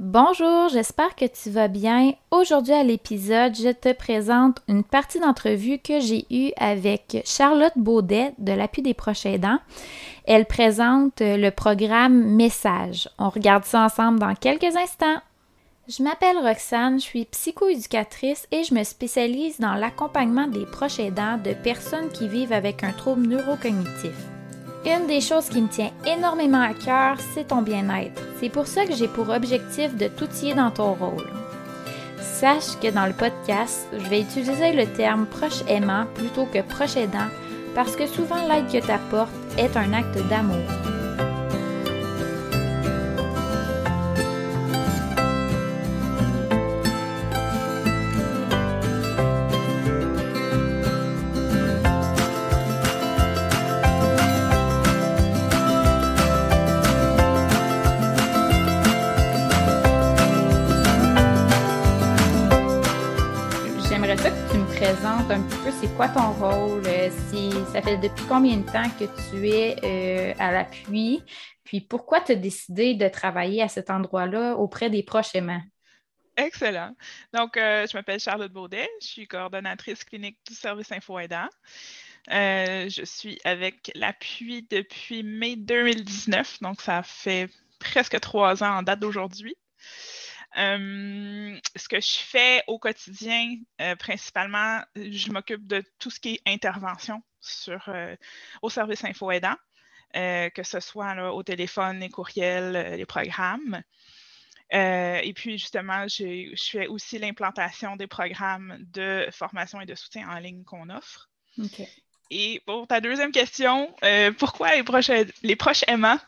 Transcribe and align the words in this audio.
Bonjour, 0.00 0.68
j'espère 0.68 1.16
que 1.16 1.24
tu 1.24 1.50
vas 1.50 1.66
bien. 1.66 2.12
Aujourd'hui 2.30 2.72
à 2.72 2.84
l'épisode, 2.84 3.56
je 3.56 3.72
te 3.72 3.92
présente 3.92 4.62
une 4.68 4.84
partie 4.84 5.18
d'entrevue 5.18 5.80
que 5.80 5.98
j'ai 5.98 6.24
eue 6.30 6.52
avec 6.56 7.20
Charlotte 7.24 7.72
Baudet 7.74 8.32
de 8.38 8.52
l'appui 8.52 8.82
des 8.82 8.94
proches 8.94 9.26
aidants. 9.26 9.58
Elle 10.24 10.46
présente 10.46 11.14
le 11.18 11.50
programme 11.50 12.36
Message. 12.36 13.08
On 13.18 13.28
regarde 13.28 13.64
ça 13.64 13.80
ensemble 13.80 14.20
dans 14.20 14.36
quelques 14.36 14.76
instants. 14.76 15.20
Je 15.88 16.04
m'appelle 16.04 16.38
Roxane, 16.38 17.00
je 17.00 17.04
suis 17.04 17.24
psychoéducatrice 17.24 18.46
et 18.52 18.62
je 18.62 18.74
me 18.74 18.84
spécialise 18.84 19.58
dans 19.58 19.74
l'accompagnement 19.74 20.46
des 20.46 20.64
proches 20.64 21.00
aidants 21.00 21.38
de 21.38 21.54
personnes 21.54 22.10
qui 22.10 22.28
vivent 22.28 22.52
avec 22.52 22.84
un 22.84 22.92
trouble 22.92 23.26
neurocognitif. 23.26 24.14
Une 24.86 25.06
des 25.06 25.20
choses 25.20 25.48
qui 25.48 25.60
me 25.60 25.68
tient 25.68 25.90
énormément 26.06 26.62
à 26.62 26.72
cœur, 26.72 27.16
c'est 27.34 27.48
ton 27.48 27.62
bien-être. 27.62 28.22
C'est 28.40 28.48
pour 28.48 28.66
ça 28.66 28.86
que 28.86 28.94
j'ai 28.94 29.08
pour 29.08 29.28
objectif 29.28 29.96
de 29.96 30.06
t'outiller 30.06 30.54
dans 30.54 30.70
ton 30.70 30.94
rôle. 30.94 31.26
Sache 32.20 32.78
que 32.80 32.90
dans 32.90 33.06
le 33.06 33.12
podcast, 33.12 33.88
je 33.92 34.08
vais 34.08 34.20
utiliser 34.20 34.72
le 34.72 34.86
terme 34.86 35.26
proche 35.26 35.62
aimant 35.68 36.06
plutôt 36.14 36.46
que 36.46 36.62
proche 36.62 36.96
aidant 36.96 37.28
parce 37.74 37.96
que 37.96 38.06
souvent 38.06 38.46
l'aide 38.48 38.66
que 38.66 38.84
tu 38.84 38.90
apportes 38.90 39.32
est 39.56 39.76
un 39.76 39.92
acte 39.92 40.18
d'amour. 40.28 40.97
Ça 67.72 67.82
fait 67.82 67.96
depuis 67.98 68.24
combien 68.26 68.56
de 68.56 68.70
temps 68.70 68.88
que 68.98 69.04
tu 69.30 69.48
es 69.48 69.76
euh, 69.84 70.34
à 70.38 70.52
l'appui, 70.52 71.22
puis 71.64 71.80
pourquoi 71.80 72.20
tu 72.20 72.32
as 72.32 72.34
décidé 72.34 72.94
de 72.94 73.08
travailler 73.08 73.62
à 73.62 73.68
cet 73.68 73.90
endroit-là 73.90 74.54
auprès 74.56 74.90
des 74.90 75.02
proches 75.02 75.34
aimants? 75.34 75.62
Excellent. 76.36 76.94
Donc, 77.32 77.56
euh, 77.56 77.86
je 77.90 77.96
m'appelle 77.96 78.20
Charlotte 78.20 78.52
Baudet, 78.52 78.88
je 79.02 79.06
suis 79.06 79.26
coordonnatrice 79.26 80.04
clinique 80.04 80.38
du 80.48 80.54
service 80.54 80.90
Info 80.92 81.18
Aidant. 81.18 81.48
je 82.28 83.02
suis 83.04 83.38
avec 83.44 83.90
l'appui 83.94 84.66
depuis 84.70 85.22
mai 85.22 85.56
2019, 85.56 86.60
donc 86.62 86.80
ça 86.80 87.02
fait 87.02 87.50
presque 87.78 88.18
trois 88.20 88.62
ans 88.62 88.78
en 88.78 88.82
date 88.82 89.00
d'aujourd'hui. 89.00 89.56
Euh, 90.56 91.56
ce 91.76 91.88
que 91.88 92.00
je 92.00 92.14
fais 92.14 92.62
au 92.66 92.78
quotidien, 92.78 93.56
euh, 93.80 93.94
principalement, 93.96 94.80
je 94.96 95.30
m'occupe 95.30 95.66
de 95.66 95.84
tout 95.98 96.10
ce 96.10 96.18
qui 96.20 96.34
est 96.34 96.52
intervention 96.52 97.22
sur, 97.40 97.82
euh, 97.88 98.16
au 98.62 98.70
service 98.70 99.04
info 99.04 99.30
aidant, 99.30 99.56
que 100.14 100.62
ce 100.62 100.80
soit 100.80 101.32
au 101.32 101.42
téléphone, 101.42 102.00
les 102.00 102.08
courriels, 102.08 102.96
les 102.96 103.06
programmes. 103.06 103.82
et 104.70 105.32
puis, 105.34 105.58
justement, 105.58 106.08
je 106.08 106.54
fais 106.56 106.86
aussi 106.86 107.18
l'implantation 107.18 107.96
des 107.96 108.06
programmes 108.06 108.78
de 108.92 109.28
formation 109.30 109.80
et 109.80 109.86
de 109.86 109.94
soutien 109.94 110.28
en 110.28 110.38
ligne 110.38 110.64
qu'on 110.64 110.88
offre. 110.90 111.28
Et 112.30 112.60
pour 112.66 112.86
ta 112.86 113.00
deuxième 113.00 113.32
question, 113.32 113.94
euh, 114.04 114.32
pourquoi 114.32 114.74
les 114.74 114.82
proches, 114.82 115.10
les 115.42 115.56
proches 115.56 115.84
aimants? 115.86 116.18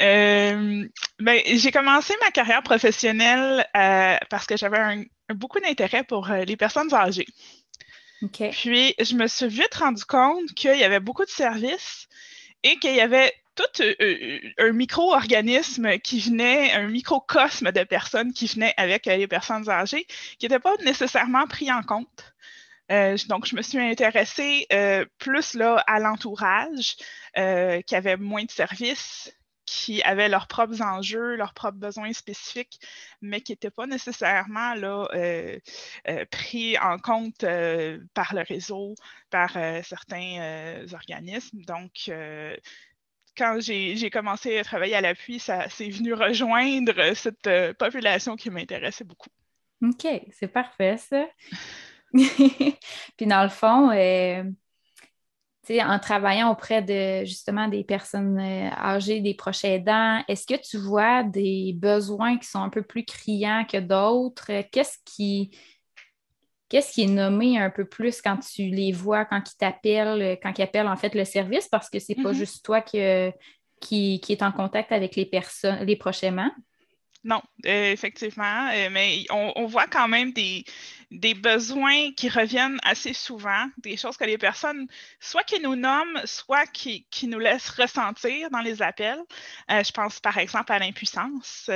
Euh, 0.00 0.86
ben, 1.20 1.40
j'ai 1.46 1.70
commencé 1.70 2.14
ma 2.20 2.30
carrière 2.32 2.62
professionnelle 2.62 3.64
euh, 3.76 4.16
parce 4.28 4.46
que 4.46 4.56
j'avais 4.56 5.08
beaucoup 5.34 5.60
d'intérêt 5.60 6.02
pour 6.02 6.26
les 6.28 6.56
personnes 6.56 6.92
âgées. 6.92 7.26
Puis, 8.52 8.94
je 8.98 9.14
me 9.14 9.26
suis 9.26 9.48
vite 9.48 9.74
rendu 9.74 10.04
compte 10.04 10.52
qu'il 10.54 10.76
y 10.76 10.84
avait 10.84 11.00
beaucoup 11.00 11.24
de 11.24 11.30
services 11.30 12.08
et 12.62 12.76
qu'il 12.76 12.94
y 12.94 13.00
avait 13.00 13.32
tout 13.54 13.82
un 14.58 14.72
micro-organisme 14.72 15.98
qui 15.98 16.20
venait, 16.20 16.72
un 16.72 16.88
microcosme 16.88 17.72
de 17.72 17.84
personnes 17.84 18.32
qui 18.32 18.46
venaient 18.46 18.74
avec 18.76 19.06
les 19.06 19.26
personnes 19.26 19.68
âgées, 19.68 20.06
qui 20.38 20.44
n'étaient 20.46 20.58
pas 20.58 20.76
nécessairement 20.84 21.46
pris 21.46 21.72
en 21.72 21.82
compte. 21.82 22.34
Euh, 22.92 23.16
donc, 23.28 23.46
je 23.46 23.56
me 23.56 23.62
suis 23.62 23.78
intéressée 23.78 24.66
euh, 24.72 25.04
plus 25.18 25.54
là, 25.54 25.82
à 25.86 25.98
l'entourage, 25.98 26.96
euh, 27.36 27.80
qui 27.82 27.96
avait 27.96 28.16
moins 28.16 28.44
de 28.44 28.50
services, 28.50 29.35
qui 29.66 30.02
avaient 30.02 30.28
leurs 30.28 30.46
propres 30.46 30.80
enjeux, 30.80 31.36
leurs 31.36 31.52
propres 31.52 31.78
besoins 31.78 32.12
spécifiques, 32.12 32.80
mais 33.20 33.40
qui 33.40 33.52
n'étaient 33.52 33.70
pas 33.70 33.86
nécessairement 33.86 34.74
là, 34.74 35.08
pris 36.30 36.78
en 36.78 36.98
compte 36.98 37.44
par 38.14 38.34
le 38.34 38.42
réseau, 38.46 38.94
par 39.30 39.52
certains 39.84 40.84
organismes. 40.92 41.62
Donc, 41.62 42.10
quand 43.36 43.58
j'ai 43.60 44.10
commencé 44.10 44.58
à 44.58 44.64
travailler 44.64 44.94
à 44.94 45.00
l'appui, 45.00 45.38
ça 45.38 45.68
s'est 45.68 45.90
venu 45.90 46.14
rejoindre 46.14 47.14
cette 47.14 47.50
population 47.76 48.36
qui 48.36 48.50
m'intéressait 48.50 49.04
beaucoup. 49.04 49.30
OK, 49.82 50.06
c'est 50.30 50.48
parfait 50.48 50.96
ça. 50.96 51.26
puis 52.12 53.26
dans 53.26 53.42
le 53.42 53.48
fond, 53.48 53.90
euh, 55.70 55.80
en 55.80 55.98
travaillant 55.98 56.50
auprès 56.50 56.82
de 56.82 57.24
justement 57.24 57.68
des 57.68 57.84
personnes 57.84 58.38
euh, 58.38 58.70
âgées, 58.70 59.20
des 59.20 59.34
proches 59.34 59.64
aidants, 59.64 60.22
est-ce 60.28 60.46
que 60.46 60.60
tu 60.60 60.78
vois 60.78 61.22
des 61.22 61.74
besoins 61.76 62.38
qui 62.38 62.48
sont 62.48 62.60
un 62.60 62.70
peu 62.70 62.82
plus 62.82 63.04
criants 63.04 63.64
que 63.64 63.78
d'autres? 63.78 64.62
Qu'est-ce 64.70 64.98
qui, 65.04 65.50
qu'est-ce 66.68 66.92
qui 66.92 67.02
est 67.04 67.08
nommé 67.08 67.58
un 67.58 67.70
peu 67.70 67.84
plus 67.84 68.20
quand 68.22 68.38
tu 68.38 68.62
les 68.62 68.92
vois, 68.92 69.24
quand 69.24 69.42
ils 69.50 69.56
t'appellent, 69.56 70.38
quand 70.42 70.52
ils 70.58 70.62
appellent 70.62 70.88
en 70.88 70.96
fait 70.96 71.14
le 71.14 71.24
service? 71.24 71.68
Parce 71.68 71.90
que 71.90 71.98
c'est 71.98 72.14
pas 72.14 72.32
mm-hmm. 72.32 72.34
juste 72.34 72.64
toi 72.64 72.80
qui, 72.80 72.98
qui, 73.80 74.32
est 74.32 74.42
en 74.42 74.52
contact 74.52 74.92
avec 74.92 75.16
les 75.16 75.26
personnes, 75.26 75.84
les 75.84 75.96
proches 75.96 76.22
aidants. 76.24 76.50
Non, 77.26 77.42
euh, 77.66 77.90
effectivement, 77.90 78.70
euh, 78.72 78.88
mais 78.88 79.26
on, 79.30 79.66
voit 79.66 79.88
quand 79.88 80.06
même 80.06 80.32
des, 80.32 80.64
besoins 81.34 82.12
qui 82.12 82.28
reviennent 82.28 82.78
assez 82.84 83.12
souvent, 83.14 83.66
des 83.78 83.96
choses 83.96 84.16
que 84.16 84.22
les 84.22 84.38
personnes, 84.38 84.86
soit 85.18 85.42
qui 85.42 85.58
nous 85.58 85.74
nomment, 85.74 86.20
soit 86.24 86.66
qui, 86.66 87.04
qui 87.10 87.26
nous 87.26 87.40
laissent 87.40 87.70
ressentir 87.70 88.48
dans 88.50 88.60
les 88.60 88.80
appels. 88.80 89.18
Euh, 89.72 89.82
je 89.82 89.90
pense 89.90 90.20
par 90.20 90.38
exemple 90.38 90.70
à 90.70 90.78
l'impuissance, 90.78 91.68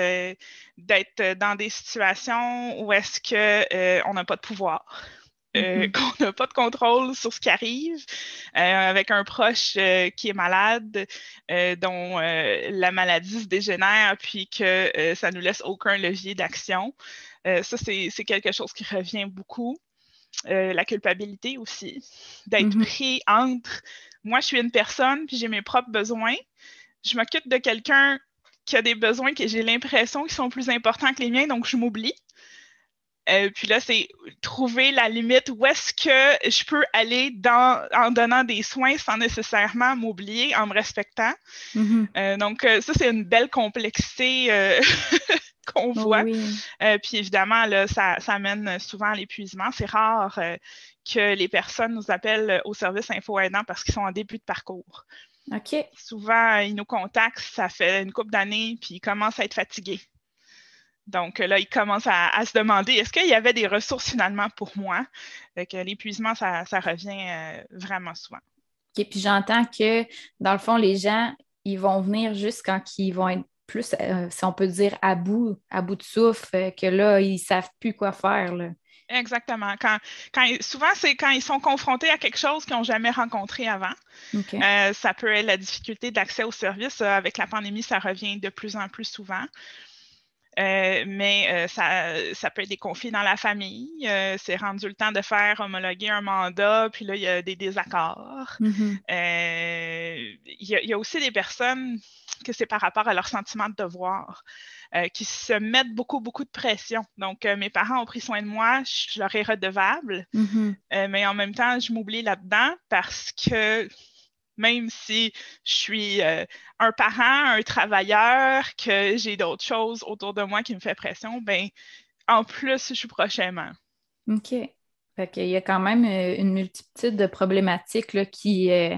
d'être 0.78 1.36
dans 1.36 1.56
des 1.56 1.68
situations 1.68 2.80
où 2.80 2.92
est-ce 2.92 3.18
qu'on 3.20 4.14
n'a 4.14 4.24
pas 4.24 4.36
de 4.36 4.40
pouvoir. 4.40 4.84
Euh, 5.56 5.86
mm-hmm. 5.86 5.92
qu'on 5.92 6.24
n'a 6.24 6.32
pas 6.32 6.46
de 6.46 6.52
contrôle 6.52 7.14
sur 7.16 7.32
ce 7.32 7.40
qui 7.40 7.50
arrive, 7.50 8.04
euh, 8.56 8.90
avec 8.90 9.10
un 9.10 9.24
proche 9.24 9.74
euh, 9.76 10.08
qui 10.10 10.28
est 10.28 10.32
malade, 10.32 11.06
dont 11.78 12.18
la 12.18 12.92
maladie 12.92 13.42
se 13.42 13.46
dégénère, 13.46 14.16
puis 14.18 14.46
que 14.46 14.92
ça 15.16 15.32
nous 15.32 15.40
laisse 15.40 15.62
aucun 15.62 15.96
levier 15.96 16.34
d'action. 16.34 16.94
ça, 17.44 17.76
c'est 17.76 18.24
quelque 18.24 18.52
chose 18.52 18.72
qui 18.72 18.84
revient 18.84 19.26
beaucoup. 19.26 19.76
la 20.44 20.84
culpabilité 20.84 21.58
aussi, 21.58 22.04
d'être 22.46 22.76
mm-hmm. 22.76 22.84
pris 22.84 23.20
entre 23.26 23.82
moi, 24.22 24.40
je 24.40 24.46
suis 24.46 24.60
une 24.60 24.70
personne, 24.70 25.26
puis 25.26 25.36
j'ai 25.36 25.48
mes 25.48 25.62
propres 25.62 25.90
besoins. 25.90 26.36
Je 27.04 27.16
m'occupe 27.16 27.48
de 27.48 27.56
quelqu'un 27.56 28.18
qui 28.66 28.76
a 28.76 28.82
des 28.82 28.94
besoins 28.94 29.32
que 29.34 29.48
j'ai 29.48 29.62
l'impression 29.62 30.22
qu'ils 30.22 30.32
sont 30.32 30.50
plus 30.50 30.68
importants 30.68 31.12
que 31.14 31.22
les 31.22 31.30
miens, 31.30 31.46
donc 31.46 31.66
je 31.66 31.76
m'oublie. 31.76 32.14
Euh, 33.30 33.50
puis 33.54 33.66
là, 33.66 33.80
c'est 33.80 34.08
trouver 34.41 34.91
la 34.91 35.08
limite 35.08 35.50
où 35.56 35.64
est-ce 35.66 35.92
que 35.92 36.50
je 36.50 36.64
peux 36.64 36.84
aller 36.92 37.30
dans, 37.30 37.86
en 37.94 38.10
donnant 38.10 38.44
des 38.44 38.62
soins 38.62 38.96
sans 38.98 39.16
nécessairement 39.16 39.96
m'oublier, 39.96 40.54
en 40.56 40.66
me 40.66 40.74
respectant. 40.74 41.32
Mm-hmm. 41.74 42.06
Euh, 42.16 42.36
donc, 42.36 42.64
euh, 42.64 42.80
ça, 42.80 42.92
c'est 42.94 43.10
une 43.10 43.24
belle 43.24 43.48
complexité 43.48 44.48
qu'on 45.72 45.92
oh 45.96 46.00
voit. 46.00 46.24
puis 46.24 47.16
évidemment, 47.18 47.66
là, 47.66 47.86
ça, 47.86 48.18
ça 48.18 48.38
mène 48.38 48.78
souvent 48.78 49.12
à 49.12 49.15
l'épuisement. 49.15 49.71
C'est 49.72 49.88
rare 49.88 50.38
que 51.12 51.34
les 51.34 51.48
personnes 51.48 51.94
nous 51.94 52.10
appellent 52.10 52.60
au 52.65 52.74
service 52.74 53.10
info 53.10 53.38
aidant 53.38 53.62
parce 53.65 53.84
qu'ils 53.84 53.94
sont 53.94 54.00
en 54.00 54.12
début 54.12 54.38
de 54.38 54.42
parcours. 54.42 55.06
OK. 55.53 55.77
Souvent, 55.97 56.59
ils 56.59 56.74
nous 56.74 56.84
contactent, 56.84 57.41
ça 57.41 57.68
fait 57.68 58.03
une 58.03 58.12
couple 58.12 58.30
d'années, 58.30 58.77
puis 58.80 58.97
ils 58.97 59.00
commencent 59.00 59.41
à 59.41 59.44
être 59.44 59.54
fatigués. 59.54 60.00
Donc 61.06 61.38
là, 61.38 61.58
il 61.58 61.66
commence 61.66 62.06
à, 62.06 62.44
se 62.44 62.56
demander 62.56 62.92
est-ce 62.92 63.12
qu'il 63.12 63.26
y 63.26 63.34
avait 63.34 63.52
des 63.52 63.66
ressources 63.66 64.10
finalement 64.10 64.48
pour 64.56 64.70
moi? 64.76 65.06
que 65.56 65.76
l'épuisement, 65.76 66.34
ça, 66.34 66.62
revient 66.62 67.26
euh, 67.28 67.62
vraiment 67.70 68.14
souvent. 68.14 68.38
OK, 68.97 69.06
puis 69.08 69.20
j'entends 69.20 69.64
que 69.64 70.04
dans 70.38 70.52
le 70.52 70.58
fond, 70.58 70.76
les 70.76 70.97
gens, 70.97 71.34
ils 71.64 71.78
vont 71.78 72.00
venir 72.00 72.34
juste 72.34 72.62
quand 72.64 72.82
ils 72.98 73.12
vont 73.12 73.28
être 73.28 73.44
plus, 73.66 73.94
euh, 74.00 74.26
si 74.30 74.44
on 74.44 74.52
peut 74.52 74.66
dire, 74.66 74.97
à 75.02 75.14
bout, 75.14 75.60
à 75.70 75.82
bout 75.82 75.97
de 75.97 76.02
souffle, 76.02 76.56
euh, 76.56 76.70
que 76.70 76.86
là, 76.86 77.20
ils 77.20 77.34
ne 77.34 77.38
savent 77.38 77.68
plus 77.78 77.94
quoi 77.94 78.12
faire. 78.12 78.53
Exactement. 79.08 79.74
Quand, 79.80 79.98
souvent, 80.60 80.92
c'est 80.94 81.16
quand 81.16 81.30
ils 81.30 81.42
sont 81.42 81.60
confrontés 81.60 82.08
à 82.10 82.16
quelque 82.16 82.38
chose 82.38 82.64
qu'ils 82.64 82.76
n'ont 82.76 82.84
jamais 82.84 83.10
rencontré 83.10 83.66
avant. 83.66 83.92
ça 84.92 85.14
peut 85.14 85.32
être 85.32 85.46
la 85.46 85.56
difficulté 85.56 86.12
d'accès 86.12 86.44
aux 86.44 86.53
services. 86.53 87.00
avec 87.00 87.36
la 87.36 87.48
pandémie, 87.48 87.82
ça 87.82 87.98
revient 87.98 88.38
de 88.38 88.48
plus 88.48 88.76
en 88.76 88.88
plus 88.88 89.04
souvent. 89.04 89.44
Euh, 90.58 91.04
mais 91.06 91.48
euh, 91.50 91.68
ça, 91.68 92.34
ça, 92.34 92.50
peut 92.50 92.62
être 92.62 92.68
des 92.68 92.76
conflits 92.76 93.10
dans 93.10 93.22
la 93.22 93.36
famille. 93.36 94.06
Euh, 94.06 94.36
c'est 94.38 94.56
rendu 94.56 94.88
le 94.88 94.94
temps 94.94 95.12
de 95.12 95.22
faire 95.22 95.60
homologuer 95.60 96.08
un 96.08 96.22
mandat, 96.22 96.88
puis 96.92 97.04
là, 97.04 97.14
il 97.14 97.22
y 97.22 97.28
a 97.28 97.41
des 97.41 97.56
désaccords. 97.56 98.56
Mm-hmm. 98.60 98.98
il, 100.47 100.68
y 100.68 100.74
a, 100.74 100.82
il, 100.82 100.88
y 100.88 100.92
a, 100.92 100.98
aussi 100.98 101.20
des 101.20 101.30
personnes 101.30 101.98
que 102.44 102.52
c'est 102.52 102.66
par 102.66 102.80
rapport 102.80 103.06
à 103.06 103.14
leur 103.14 103.28
sentiment 103.28 103.68
de 103.68 103.74
devoir. 103.74 104.42
qui 105.14 105.24
se 105.24 105.52
mettent 105.52 105.94
beaucoup, 105.94 106.20
beaucoup 106.20 106.44
de 106.44 106.50
pression. 106.50 107.03
Donc, 107.16 107.44
mes 107.44 107.70
parents 107.70 108.03
ont 108.03 108.06
pris 108.06 108.20
soin 108.20 108.42
de 108.42 108.46
moi, 108.46 108.82
je, 108.84 109.20
leur 109.20 109.32
ai 109.36 109.42
redevable, 109.42 110.26
mm-hmm. 110.34 111.08
mais 111.08 111.26
en 111.26 111.34
même 111.34 111.54
temps, 111.54 111.78
je 111.78 111.92
m'oublie 111.92 112.22
là-dedans 112.22 112.74
parce 112.88 113.30
que 113.32 113.88
même 114.60 114.91
si 114.91 115.33
je 115.65 115.74
suis 115.74 116.22
euh, 116.22 116.45
un 116.78 116.92
parent, 116.92 117.57
un 117.57 117.62
travailleur, 117.62 118.65
que 118.77 119.16
j'ai 119.16 119.36
d'autres 119.36 119.65
choses 119.65 120.04
autour 120.07 120.34
de 120.34 120.42
moi 120.42 120.62
qui 120.62 120.74
me 120.74 120.80
fait 120.80 120.95
pression, 120.95 121.41
ben 121.41 121.68
en 122.28 122.45
plus, 122.45 122.89
je 122.89 122.95
suis 122.95 123.09
prochainement. 123.09 123.71
OK. 124.28 124.54
Fait 125.16 125.30
qu'il 125.30 125.48
y 125.48 125.57
a 125.57 125.62
quand 125.62 125.80
même 125.80 126.04
euh, 126.04 126.36
une 126.36 126.53
multitude 126.53 127.16
de 127.16 127.27
problématiques 127.27 128.12
là, 128.12 128.27
qui, 128.27 128.71
euh, 128.71 128.97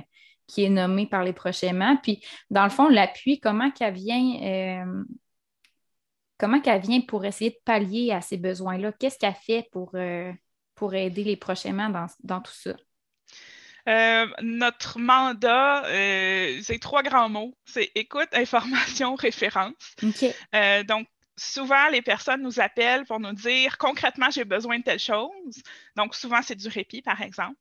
qui 0.49 0.65
est 0.65 0.69
nommée 0.69 1.07
par 1.07 1.23
les 1.23 1.33
prochainement. 1.33 1.97
Puis, 2.03 2.23
dans 2.51 2.65
le 2.65 2.71
fond, 2.71 2.89
l'appui, 2.89 3.39
comment 3.41 3.71
qu'elle 3.71 3.95
vient, 3.95 4.85
comment 6.39 6.61
qu'elle 6.61 6.83
vient 6.83 7.01
pour 7.01 7.25
essayer 7.25 7.51
de 7.51 7.61
pallier 7.65 8.13
à 8.13 8.21
ces 8.21 8.37
besoins-là? 8.37 8.93
Qu'est-ce 8.93 9.19
qu'elle 9.19 9.35
fait 9.35 9.69
pour, 9.71 9.95
pour 10.75 10.95
aider 10.95 11.25
les 11.25 11.37
prochainement 11.37 11.89
dans, 11.89 12.07
dans 12.25 12.41
tout 12.41 12.53
ça? 12.53 12.75
Euh, 13.89 14.27
notre 14.43 14.99
mandat, 14.99 15.85
euh, 15.87 16.61
c'est 16.63 16.79
trois 16.79 17.03
grands 17.03 17.29
mots. 17.29 17.55
C'est 17.65 17.91
écoute, 17.95 18.29
information, 18.33 19.15
référence. 19.17 19.75
Euh, 20.55 20.85
donc, 20.85 21.07
souvent, 21.43 21.89
les 21.89 22.03
personnes 22.03 22.43
nous 22.43 22.61
appellent 22.61 23.05
pour 23.05 23.21
nous 23.21 23.33
dire 23.33 23.79
concrètement, 23.79 24.31
j'ai 24.31 24.45
besoin 24.45 24.79
de 24.79 24.85
telle 24.85 24.99
chose. 24.99 25.63
Donc, 25.97 26.15
souvent, 26.15 26.41
c'est 26.43 26.55
du 26.55 26.69
répit, 26.69 27.03
par 27.03 27.21
exemple. 27.21 27.57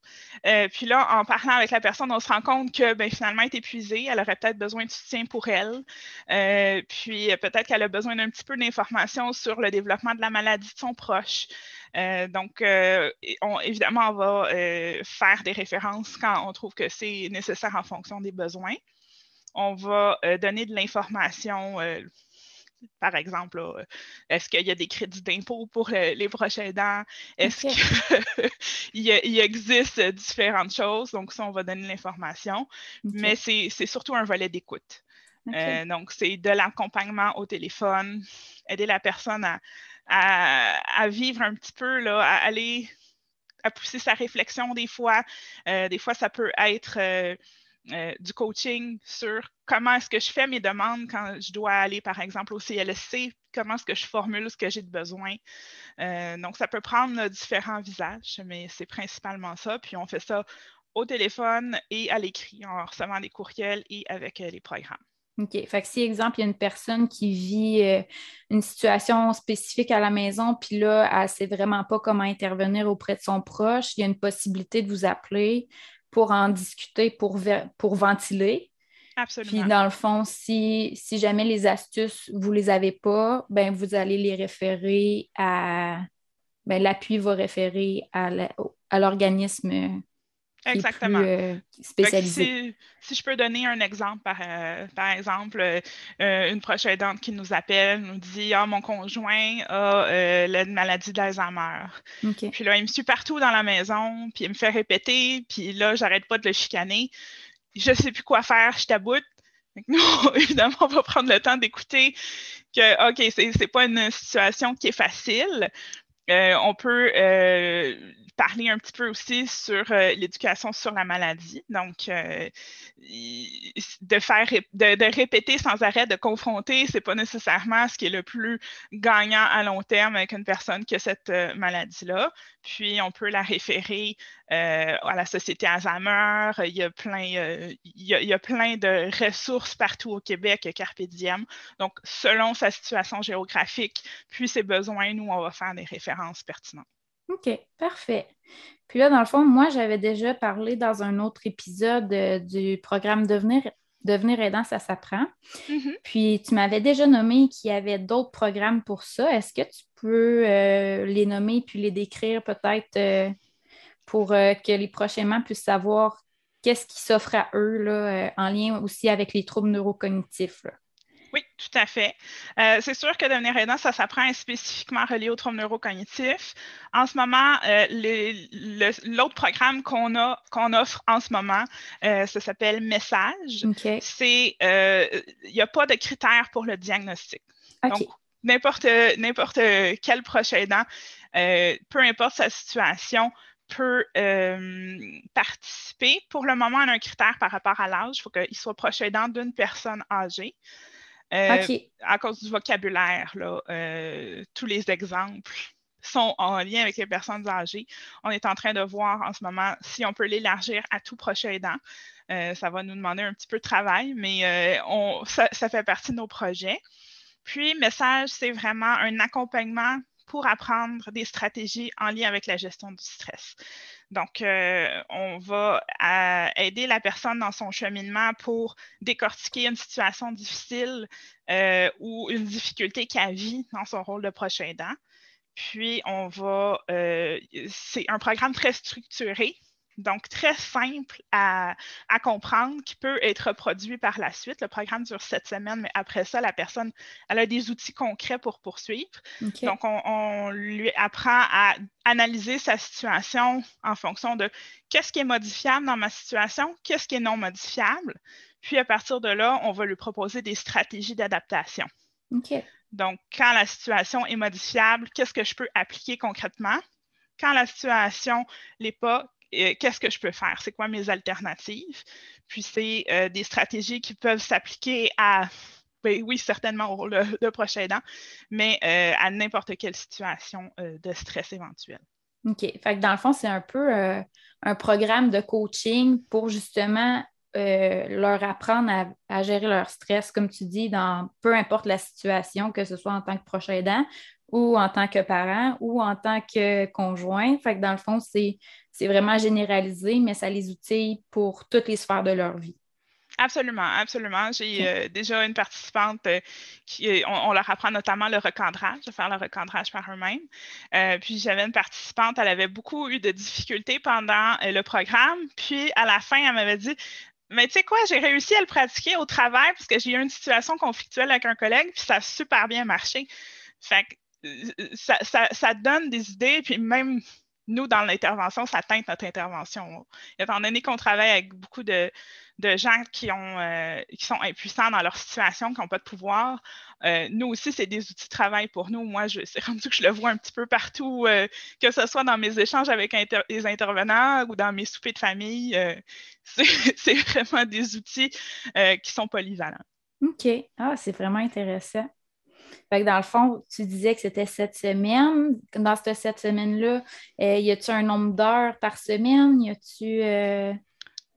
puis 0.71 0.85
là, 0.85 1.19
en 1.19 1.25
parlant 1.25 1.53
avec 1.53 1.71
la 1.71 1.81
personne, 1.81 2.11
on 2.11 2.19
se 2.19 2.27
rend 2.27 2.41
compte 2.41 2.71
que 2.73 2.93
ben, 2.93 3.09
finalement, 3.09 3.41
elle 3.41 3.49
est 3.53 3.55
épuisée. 3.55 4.05
Elle 4.09 4.19
aurait 4.19 4.35
peut-être 4.35 4.57
besoin 4.57 4.85
de 4.85 4.91
soutien 4.91 5.25
pour 5.25 5.47
elle. 5.47 5.83
puis 6.87 7.29
peut-être 7.41 7.67
qu'elle 7.67 7.83
a 7.83 7.87
besoin 7.87 8.15
d'un 8.15 8.29
petit 8.29 8.43
peu 8.43 8.57
d'informations 8.57 9.33
sur 9.33 9.59
le 9.59 9.71
développement 9.71 10.15
de 10.15 10.21
la 10.21 10.29
maladie 10.29 10.73
de 10.73 10.79
son 10.79 10.93
proche. 10.93 11.47
Euh, 11.97 12.27
donc, 12.27 12.61
euh, 12.61 13.11
évidemment, 13.63 14.09
on 14.09 14.13
va 14.13 14.49
euh, 14.53 15.01
faire 15.03 15.43
des 15.43 15.51
références 15.51 16.17
quand 16.17 16.47
on 16.47 16.53
trouve 16.53 16.73
que 16.73 16.89
c'est 16.89 17.27
nécessaire 17.31 17.75
en 17.75 17.83
fonction 17.83 18.21
des 18.21 18.31
besoins. 18.31 18.75
On 19.53 19.75
va 19.75 20.17
donner 20.41 20.65
de 20.65 20.73
l'information 20.73 21.77
par 22.99 23.15
exemple, 23.15 23.61
est-ce 24.29 24.49
qu'il 24.49 24.65
y 24.65 24.71
a 24.71 24.75
des 24.75 24.87
crédits 24.87 25.21
d'impôt 25.21 25.67
pour 25.67 25.89
les 25.89 26.29
prochains 26.29 26.63
aidants? 26.63 27.03
Est-ce 27.37 27.67
qu'il 28.91 29.09
existe 29.39 30.01
différentes 30.01 30.73
choses? 30.73 31.11
Donc, 31.11 31.33
ça, 31.33 31.45
on 31.45 31.51
va 31.51 31.63
donner 31.63 31.87
l'information. 31.87 32.67
Mais 33.03 33.35
c'est 33.35 33.69
surtout 33.85 34.15
un 34.15 34.23
volet 34.23 34.49
d'écoute. 34.49 35.03
donc, 35.45 36.11
c'est 36.11 36.37
de 36.37 36.49
l'accompagnement 36.49 37.37
au 37.37 37.45
téléphone, 37.45 38.23
aider 38.69 38.85
la 38.85 38.99
personne 38.99 39.45
à, 39.45 39.59
à, 40.07 41.07
vivre 41.07 41.41
un 41.41 41.53
petit 41.55 41.73
peu, 41.73 41.99
là, 41.99 42.19
à 42.19 42.45
aller 42.45 42.89
à 43.63 43.71
pousser 43.71 43.99
sa 43.99 44.13
réflexion 44.13 44.73
des 44.73 44.87
fois. 44.87 45.23
Euh, 45.67 45.87
des 45.87 45.97
fois, 45.97 46.13
ça 46.13 46.29
peut 46.29 46.51
être 46.57 46.97
euh, 46.99 47.35
euh, 47.91 48.13
du 48.19 48.33
coaching 48.33 48.99
sur 49.03 49.49
comment 49.65 49.93
est-ce 49.95 50.09
que 50.09 50.19
je 50.19 50.31
fais 50.31 50.47
mes 50.47 50.59
demandes 50.59 51.07
quand 51.09 51.35
je 51.39 51.51
dois 51.51 51.71
aller, 51.71 52.01
par 52.01 52.19
exemple, 52.19 52.53
au 52.53 52.59
CLSC, 52.59 53.33
comment 53.53 53.75
est-ce 53.75 53.85
que 53.85 53.95
je 53.95 54.05
formule 54.05 54.49
ce 54.49 54.57
que 54.57 54.69
j'ai 54.69 54.81
de 54.81 54.91
besoin. 54.91 55.35
donc, 56.37 56.57
ça 56.57 56.67
peut 56.67 56.81
prendre 56.81 57.27
différents 57.27 57.81
visages, 57.81 58.41
mais 58.45 58.67
c'est 58.69 58.85
principalement 58.85 59.55
ça. 59.55 59.79
Puis, 59.79 59.97
on 59.97 60.05
fait 60.07 60.19
ça 60.19 60.45
au 60.95 61.05
téléphone 61.05 61.79
et 61.89 62.09
à 62.11 62.19
l'écrit, 62.19 62.65
en 62.65 62.85
recevant 62.85 63.19
des 63.19 63.29
courriels 63.29 63.83
et 63.89 64.03
avec 64.09 64.39
les 64.39 64.59
programmes. 64.59 65.03
OK. 65.37 65.65
Fait 65.65 65.81
que 65.81 65.87
si, 65.87 66.01
exemple, 66.01 66.39
il 66.39 66.41
y 66.41 66.43
a 66.43 66.47
une 66.47 66.57
personne 66.57 67.07
qui 67.07 67.31
vit 67.33 67.81
euh, 67.81 68.03
une 68.49 68.61
situation 68.61 69.31
spécifique 69.33 69.91
à 69.91 69.99
la 69.99 70.09
maison, 70.09 70.55
puis 70.55 70.77
là, 70.79 71.09
elle 71.11 71.23
ne 71.23 71.27
sait 71.27 71.45
vraiment 71.47 71.83
pas 71.83 71.99
comment 71.99 72.23
intervenir 72.23 72.87
auprès 72.87 73.15
de 73.15 73.21
son 73.21 73.41
proche, 73.41 73.97
il 73.97 74.01
y 74.01 74.03
a 74.03 74.07
une 74.07 74.19
possibilité 74.19 74.81
de 74.81 74.89
vous 74.89 75.05
appeler 75.05 75.67
pour 76.11 76.31
en 76.31 76.49
discuter, 76.49 77.09
pour, 77.09 77.39
pour 77.77 77.95
ventiler. 77.95 78.71
Absolument. 79.15 79.61
Puis 79.61 79.69
dans 79.69 79.83
le 79.83 79.89
fond, 79.89 80.23
si, 80.25 80.93
si 80.95 81.17
jamais 81.17 81.43
les 81.43 81.65
astuces, 81.65 82.29
vous 82.33 82.49
ne 82.49 82.55
les 82.55 82.69
avez 82.69 82.91
pas, 82.91 83.45
ben 83.49 83.73
vous 83.73 83.95
allez 83.95 84.17
les 84.17 84.35
référer 84.35 85.29
à. 85.37 86.01
Ben, 86.67 86.81
l'appui 86.81 87.17
va 87.17 87.33
référer 87.33 88.03
à 88.13 88.99
l'organisme 88.99 90.01
Exactement. 90.65 91.21
Euh, 91.23 91.55
spécialisé. 91.81 92.75
Si, 93.01 93.15
je 93.15 93.23
peux 93.23 93.35
donner 93.35 93.65
un 93.65 93.79
exemple, 93.79 94.21
par, 94.23 94.37
euh, 94.45 94.85
par 94.95 95.11
exemple, 95.11 95.59
euh, 95.59 96.51
une 96.51 96.61
prochaine 96.61 96.93
aidante 96.93 97.19
qui 97.19 97.31
nous 97.31 97.51
appelle, 97.51 98.01
nous 98.01 98.19
dit 98.19 98.53
Ah, 98.53 98.67
mon 98.67 98.81
conjoint 98.81 99.59
a 99.69 100.47
la 100.47 100.65
maladie 100.65 101.13
d'Alzheimer. 101.13 101.85
Puis 102.51 102.63
là, 102.63 102.77
il 102.77 102.83
me 102.83 102.87
suit 102.87 103.03
partout 103.03 103.39
dans 103.39 103.49
la 103.49 103.63
maison, 103.63 104.29
puis 104.35 104.45
il 104.45 104.49
me 104.49 104.53
fait 104.53 104.69
répéter, 104.69 105.45
puis 105.49 105.73
là, 105.73 105.95
j'arrête 105.95 106.27
pas 106.27 106.37
de 106.37 106.47
le 106.47 106.53
chicaner. 106.53 107.09
Je 107.75 107.93
sais 107.93 108.11
plus 108.11 108.23
quoi 108.23 108.43
faire, 108.43 108.77
je 108.77 108.85
t'aboute. 108.85 109.23
Nous, 109.87 109.97
évidemment, 110.35 110.75
on 110.81 110.87
va 110.87 111.01
prendre 111.01 111.31
le 111.31 111.39
temps 111.39 111.57
d'écouter 111.57 112.13
que, 112.75 113.09
OK, 113.09 113.33
c'est 113.33 113.67
pas 113.67 113.85
une 113.85 114.11
situation 114.11 114.75
qui 114.75 114.89
est 114.89 114.91
facile. 114.91 115.71
on 116.29 116.75
peut 116.75 117.11
parler 118.41 118.69
un 118.69 118.79
petit 118.79 118.91
peu 118.91 119.07
aussi 119.07 119.45
sur 119.45 119.91
euh, 119.91 120.15
l'éducation 120.15 120.73
sur 120.73 120.91
la 120.93 121.03
maladie. 121.05 121.63
Donc, 121.69 122.09
euh, 122.09 122.49
de 122.97 124.19
faire 124.19 124.47
de, 124.73 125.15
répéter 125.15 125.59
sans 125.59 125.83
arrêt, 125.83 126.07
de 126.07 126.15
confronter, 126.15 126.87
c'est 126.87 127.01
pas 127.01 127.13
nécessairement 127.13 127.87
ce 127.87 127.99
qui 127.99 128.07
est 128.07 128.09
le 128.09 128.23
plus 128.23 128.59
gagnant 128.93 129.45
à 129.51 129.61
long 129.61 129.83
terme 129.83 130.15
avec 130.15 130.31
une 130.31 130.43
personne 130.43 130.85
qui 130.85 130.95
a 130.95 130.99
cette 130.99 131.29
euh, 131.29 131.53
maladie-là. 131.53 132.33
Puis, 132.63 132.99
on 133.01 133.11
peut 133.11 133.29
la 133.29 133.43
référer 133.43 134.17
à 134.49 135.15
la 135.15 135.25
Société 135.25 135.65
Alzheimer. 135.65 136.51
Il 136.65 136.75
y 136.75 136.83
a 136.83 136.89
plein, 136.89 137.23
il, 137.23 137.77
y 137.95 138.33
a, 138.33 138.39
plein 138.39 138.75
de 138.75 139.09
ressources 139.23 139.75
partout 139.75 140.11
au 140.11 140.19
Québec, 140.19 140.67
Carpe 140.75 141.01
Diem. 141.03 141.45
Donc, 141.79 141.93
selon 142.03 142.53
sa 142.53 142.69
situation 142.69 143.21
géographique, 143.21 144.03
puis 144.29 144.49
ses 144.49 144.63
besoins, 144.63 145.13
nous, 145.13 145.29
on 145.29 145.41
va 145.41 145.51
faire 145.51 145.73
des 145.73 145.85
références 145.85 146.43
pertinentes. 146.43 146.87
OK, 147.33 147.49
parfait. 147.77 148.27
Puis 148.87 148.99
là, 148.99 149.09
dans 149.09 149.19
le 149.19 149.25
fond, 149.25 149.45
moi, 149.45 149.69
j'avais 149.69 149.97
déjà 149.97 150.33
parlé 150.33 150.75
dans 150.75 151.01
un 151.01 151.19
autre 151.19 151.41
épisode 151.45 152.11
euh, 152.11 152.39
du 152.39 152.77
programme 152.83 153.25
Devenir, 153.25 153.71
Devenir 154.03 154.41
aidant, 154.41 154.63
ça 154.63 154.79
s'apprend. 154.79 155.25
Mm-hmm. 155.69 155.95
Puis 156.03 156.41
tu 156.45 156.55
m'avais 156.55 156.81
déjà 156.81 157.07
nommé 157.07 157.47
qu'il 157.47 157.71
y 157.71 157.73
avait 157.73 157.99
d'autres 157.99 158.31
programmes 158.31 158.83
pour 158.83 159.03
ça. 159.03 159.31
Est-ce 159.31 159.53
que 159.53 159.61
tu 159.61 159.85
peux 159.95 160.43
euh, 160.45 161.05
les 161.05 161.25
nommer 161.25 161.63
puis 161.65 161.79
les 161.79 161.91
décrire 161.91 162.43
peut-être 162.43 162.97
euh, 162.97 163.29
pour 164.05 164.29
que 164.29 164.77
les 164.77 164.87
prochainement 164.89 165.41
puissent 165.41 165.63
savoir 165.63 166.25
qu'est-ce 166.61 166.85
qui 166.85 166.99
s'offre 166.99 167.35
à 167.35 167.47
eux 167.53 167.77
là, 167.77 168.33
en 168.35 168.49
lien 168.49 168.81
aussi 168.81 169.07
avec 169.07 169.33
les 169.33 169.45
troubles 169.45 169.69
neurocognitifs? 169.69 170.65
Tout 171.61 171.77
à 171.77 171.85
fait. 171.85 172.15
Euh, 172.59 172.79
c'est 172.81 172.93
sûr 172.93 173.15
que 173.17 173.25
devenir 173.25 173.55
aidant, 173.57 173.77
ça 173.77 173.91
s'apprend 173.91 174.31
spécifiquement 174.33 175.05
relié 175.05 175.29
aux 175.29 175.35
troubles 175.35 175.57
neurocognitifs. 175.57 176.53
En 176.93 177.05
ce 177.05 177.17
moment, 177.17 177.57
euh, 177.65 177.85
l'autre 179.03 179.35
programme 179.35 179.83
qu'on 179.83 180.15
a 180.15 180.41
qu'on 180.49 180.73
offre 180.73 181.03
en 181.07 181.19
ce 181.19 181.31
moment, 181.31 181.63
euh, 182.03 182.25
ça 182.25 182.39
s'appelle 182.39 182.81
Message. 182.81 183.65
C'est 184.01 184.55
il 184.59 185.53
n'y 185.53 185.61
a 185.61 185.67
pas 185.67 185.85
de 185.85 185.95
critères 185.95 186.49
pour 186.51 186.65
le 186.65 186.77
diagnostic. 186.77 187.41
Donc, 187.83 188.07
n'importe 188.43 188.87
n'importe 189.17 189.59
quel 190.01 190.23
proche 190.23 190.53
aidant, 190.53 190.83
peu 191.33 191.99
importe 191.99 192.35
sa 192.35 192.49
situation, 192.49 193.31
peut 193.67 194.05
participer. 195.33 196.19
Pour 196.29 196.45
le 196.45 196.55
moment, 196.55 196.77
on 196.77 196.87
a 196.87 196.93
un 196.93 196.99
critère 196.99 197.37
par 197.39 197.51
rapport 197.51 197.79
à 197.79 197.87
l'âge. 197.87 198.17
Il 198.17 198.21
faut 198.21 198.29
qu'il 198.29 198.57
soit 198.57 198.75
proche 198.75 199.01
aidant 199.01 199.27
d'une 199.27 199.53
personne 199.53 200.03
âgée. 200.11 200.55
Euh, 201.33 201.65
à 202.01 202.17
cause 202.17 202.41
du 202.41 202.49
vocabulaire, 202.49 203.33
euh, 203.69 204.43
tous 204.53 204.65
les 204.65 204.89
exemples 204.91 205.53
sont 206.01 206.33
en 206.39 206.57
lien 206.59 206.81
avec 206.81 206.97
les 206.97 207.05
personnes 207.05 207.47
âgées. 207.47 207.85
On 208.23 208.31
est 208.31 208.45
en 208.45 208.55
train 208.55 208.73
de 208.73 208.81
voir 208.81 209.21
en 209.21 209.33
ce 209.33 209.43
moment 209.43 209.75
si 209.81 210.03
on 210.03 210.13
peut 210.13 210.25
l'élargir 210.25 210.83
à 210.89 210.99
tout 210.99 211.15
prochain 211.15 211.51
aidant. 211.51 211.75
Euh, 212.31 212.55
ça 212.55 212.69
va 212.69 212.83
nous 212.83 212.95
demander 212.95 213.23
un 213.23 213.33
petit 213.33 213.47
peu 213.47 213.57
de 213.57 213.61
travail, 213.61 214.13
mais 214.15 214.41
ça, 215.25 215.69
fait 215.69 215.83
partie 215.83 216.11
de 216.11 216.17
nos 216.17 216.27
projets. 216.27 216.79
Puis, 217.43 217.75
message, 217.75 218.29
c'est 218.29 218.51
vraiment 218.51 218.85
un 218.85 219.19
accompagnement 219.19 219.99
pour 220.25 220.47
apprendre 220.47 221.11
des 221.11 221.25
stratégies 221.25 221.91
en 221.97 222.09
lien 222.09 222.27
avec 222.27 222.45
la 222.45 222.57
gestion 222.57 222.91
du 222.91 223.03
stress. 223.03 223.55
Donc, 224.11 224.43
on 225.09 225.39
va 225.39 225.81
aider 226.55 226.85
la 226.85 226.99
personne 226.99 227.39
dans 227.39 227.51
son 227.51 227.71
cheminement 227.71 228.33
pour 228.39 228.75
décortiquer 229.01 229.67
une 229.67 229.75
situation 229.75 230.31
difficile 230.31 231.07
ou 231.99 232.29
une 232.29 232.45
difficulté 232.45 233.07
qu'elle 233.07 233.35
vit 233.35 233.65
dans 233.73 233.85
son 233.85 234.03
rôle 234.03 234.21
de 234.21 234.29
prochain 234.29 234.65
aidant. 234.65 234.93
Puis, 235.55 236.01
on 236.05 236.27
va, 236.27 236.79
c'est 236.87 238.05
un 238.09 238.19
programme 238.19 238.53
très 238.53 238.73
structuré 238.73 239.55
donc, 240.01 240.29
très 240.29 240.53
simple 240.55 241.21
à, 241.31 241.75
comprendre, 242.23 242.81
qui 242.83 242.95
peut 242.95 243.19
être 243.21 243.47
reproduit 243.49 243.97
par 243.97 244.19
la 244.19 244.31
suite. 244.31 244.61
Le 244.61 244.67
programme 244.67 245.03
dure 245.03 245.21
sept 245.21 245.47
semaines, 245.47 245.81
mais 245.81 245.91
après 245.93 246.25
ça, 246.25 246.41
la 246.41 246.53
personne, 246.53 246.91
elle 247.29 247.39
a 247.39 247.45
des 247.45 247.69
outils 247.69 247.93
concrets 247.93 248.37
pour 248.37 248.59
poursuivre. 248.59 249.09
Donc, 249.63 249.83
on, 249.83 250.49
lui 250.51 250.91
apprend 250.95 251.41
à 251.51 251.75
analyser 252.05 252.57
sa 252.57 252.77
situation 252.77 253.63
en 253.83 253.95
fonction 253.95 254.35
de 254.35 254.49
qu'est-ce 254.89 255.11
qui 255.11 255.19
est 255.19 255.23
modifiable 255.23 255.85
dans 255.85 255.97
ma 255.97 256.09
situation, 256.09 256.75
qu'est-ce 256.83 257.07
qui 257.07 257.15
est 257.15 257.19
non 257.19 257.37
modifiable. 257.37 258.19
Puis, 258.61 258.77
à 258.77 258.85
partir 258.85 259.21
de 259.21 259.29
là, 259.29 259.59
on 259.63 259.71
va 259.71 259.85
lui 259.85 259.95
proposer 259.95 260.41
des 260.41 260.55
stratégies 260.55 261.15
d'adaptation. 261.15 261.87
Donc, 262.91 263.19
quand 263.35 263.53
la 263.53 263.65
situation 263.65 264.25
est 264.25 264.35
modifiable, 264.35 265.09
qu'est-ce 265.15 265.33
que 265.33 265.43
je 265.43 265.55
peux 265.55 265.67
appliquer 265.73 266.17
concrètement? 266.17 266.77
Quand 267.39 267.53
la 267.53 267.65
situation 267.65 268.45
l'est 268.79 268.91
pas, 268.91 269.31
qu'est-ce 269.51 269.99
que 269.99 270.09
je 270.09 270.19
peux 270.19 270.31
faire? 270.31 270.59
C'est 270.61 270.71
quoi 270.71 270.87
mes 270.87 271.09
alternatives? 271.09 272.03
Puis 272.47 272.61
c'est 272.61 273.05
euh, 273.09 273.29
des 273.29 273.43
stratégies 273.43 274.01
qui 274.01 274.13
peuvent 274.13 274.41
s'appliquer 274.41 275.09
à, 275.17 275.47
ben 276.03 276.23
oui, 276.23 276.37
certainement 276.37 276.91
au 276.91 276.95
rôle 276.95 277.25
de, 277.41 277.49
prochain 277.49 277.81
aidant, 277.81 278.01
mais 278.49 278.77
euh, 278.83 279.13
à 279.17 279.29
n'importe 279.29 279.77
quelle 279.77 279.95
situation 279.95 280.71
euh, 280.79 280.97
de 281.01 281.13
stress 281.13 281.53
éventuel. 281.53 281.99
OK. 282.45 282.59
Fait 282.59 282.95
que 282.95 282.99
dans 282.99 283.11
le 283.11 283.17
fond, 283.17 283.33
c'est 283.33 283.47
un 283.47 283.61
peu 283.61 283.93
un 284.63 284.75
programme 284.75 285.29
de 285.29 285.41
coaching 285.41 286.23
pour 286.29 286.49
justement 286.49 287.23
leur 287.53 288.43
apprendre 288.43 289.13
à, 289.29 289.43
gérer 289.43 289.67
leur 289.67 289.89
stress, 289.89 290.31
comme 290.31 290.49
tu 290.49 290.65
dis, 290.65 290.89
dans 290.89 291.29
peu 291.41 291.53
importe 291.53 291.85
la 291.85 291.99
situation, 291.99 292.71
que 292.71 292.83
ce 292.83 292.95
soit 292.95 293.13
en 293.13 293.21
tant 293.21 293.37
que 293.37 293.43
prochain 293.43 293.73
aidant 293.73 294.03
ou 294.51 294.77
en 294.77 294.89
tant 294.89 295.07
que 295.07 295.19
parent 295.19 295.77
ou 295.79 296.01
en 296.01 296.15
tant 296.15 296.41
que 296.41 296.85
conjoint. 296.87 297.57
Fait 297.59 297.75
que 297.75 297.81
dans 297.81 297.91
le 297.91 297.97
fond, 297.97 298.19
c'est 298.19 298.57
c'est 298.91 299.07
vraiment 299.07 299.37
généralisé, 299.37 300.19
mais 300.19 300.33
ça 300.33 300.49
les 300.49 300.69
outille 300.69 301.23
pour 301.31 301.67
toutes 301.67 301.87
les 301.87 301.95
sphères 301.95 302.23
de 302.23 302.31
leur 302.31 302.57
vie. 302.57 302.75
Absolument, 303.37 303.87
absolument. 303.97 304.51
J'ai 304.51 304.87
euh, 304.87 305.07
déjà 305.07 305.45
une 305.45 305.53
participante 305.53 306.27
euh, 306.27 306.39
qui, 306.85 307.23
on, 307.25 307.53
leur 307.53 307.67
apprend 307.69 307.89
notamment 307.89 308.27
le 308.27 308.37
recadrage, 308.37 309.01
de 309.05 309.11
faire 309.11 309.29
le 309.29 309.37
recadrage 309.37 309.91
par 309.91 310.07
eux-mêmes. 310.11 310.41
Euh, 310.93 311.17
puis 311.17 311.39
j'avais 311.39 311.63
une 311.63 311.71
participante, 311.71 312.37
elle 312.37 312.49
avait 312.49 312.67
beaucoup 312.67 313.09
eu 313.09 313.19
de 313.19 313.31
difficultés 313.31 313.99
pendant 313.99 314.57
le 314.61 314.81
programme. 314.81 315.39
Puis 315.55 315.91
à 315.95 316.05
la 316.05 316.19
fin, 316.19 316.37
elle 316.37 316.53
m'avait 316.53 316.77
dit 316.77 316.95
mais 317.49 317.67
tu 317.67 317.73
sais 317.73 317.83
quoi, 317.83 317.97
j'ai 318.07 318.19
réussi 318.19 318.55
à 318.55 318.61
le 318.61 318.65
pratiquer 318.65 319.17
au 319.17 319.25
travail 319.25 319.71
parce 319.73 319.87
que 319.87 319.99
j'ai 319.99 320.11
eu 320.11 320.21
une 320.21 320.29
situation 320.29 320.77
conflictuelle 320.77 321.29
avec 321.31 321.45
un 321.45 321.55
collègue, 321.55 321.91
puis 321.93 322.01
ça 322.01 322.15
a 322.15 322.21
super 322.21 322.67
bien 322.67 322.85
marché. 322.85 323.27
Fait 323.81 324.05
que 324.05 324.15
ça, 324.95 325.17
ça 325.51 325.73
donne 325.73 326.09
des 326.09 326.31
idées, 326.31 326.61
puis 326.63 326.77
même 326.77 327.21
nous, 327.67 327.87
dans 327.87 328.01
l'intervention, 328.01 328.65
ça 328.65 328.81
teinte 328.81 329.07
notre 329.07 329.25
intervention. 329.25 330.05
Étant 330.39 330.59
donné 330.59 330.81
qu'on 330.81 330.97
travaille 330.97 331.29
avec 331.29 331.53
beaucoup 331.53 331.83
de, 331.83 332.11
gens 332.75 333.03
euh, 333.23 334.01
qui 334.17 334.25
sont 334.25 334.41
impuissants 334.41 334.91
dans 334.91 335.01
leur 335.01 335.15
situation, 335.15 335.73
qui 335.73 335.81
n'ont 335.81 335.87
pas 335.87 335.97
de 335.97 336.03
pouvoir, 336.03 336.61
euh, 337.03 337.27
nous 337.31 337.47
aussi, 337.47 337.71
c'est 337.71 337.87
des 337.87 338.11
outils 338.11 338.25
de 338.25 338.29
travail 338.29 338.67
pour 338.67 338.89
nous. 338.89 339.03
Moi, 339.03 339.27
c'est 339.29 339.63
rendu 339.63 339.89
que 339.89 339.95
je 339.95 340.03
le 340.03 340.09
vois 340.09 340.29
un 340.29 340.37
petit 340.37 340.51
peu 340.51 340.65
partout, 340.65 341.25
euh, 341.27 341.47
que 341.81 341.91
ce 341.91 342.05
soit 342.07 342.23
dans 342.23 342.37
mes 342.37 342.59
échanges 342.59 342.89
avec 342.89 343.15
les 343.49 343.65
intervenants 343.65 344.45
ou 344.49 344.55
dans 344.55 344.71
mes 344.71 344.85
soupers 344.85 345.13
de 345.13 345.19
famille. 345.19 345.77
c'est 346.97 347.13
vraiment 347.13 347.65
des 347.65 347.95
outils 347.95 348.29
qui 348.29 349.11
sont 349.11 349.27
polyvalents. 349.27 349.77
OK. 350.21 350.47
Ah, 350.77 350.95
c'est 350.97 351.11
vraiment 351.11 351.39
intéressant. 351.39 352.07
Fait 352.89 353.03
dans 353.03 353.17
le 353.17 353.23
fond, 353.23 353.63
tu 353.69 353.85
disais 353.85 354.15
que 354.15 354.21
c'était 354.21 354.45
sept 354.45 354.75
semaines. 354.75 355.59
Dans 355.75 355.95
cette 355.95 356.15
sept 356.15 356.39
semaines-là, 356.39 357.03
euh, 357.41 357.57
y 357.57 357.71
a-tu 357.71 357.91
un 357.91 358.03
nombre 358.03 358.33
d'heures 358.33 358.77
par 358.79 358.97
semaine? 358.97 359.61
Y 359.61 359.71
a-tu. 359.71 360.21
Euh, 360.23 360.73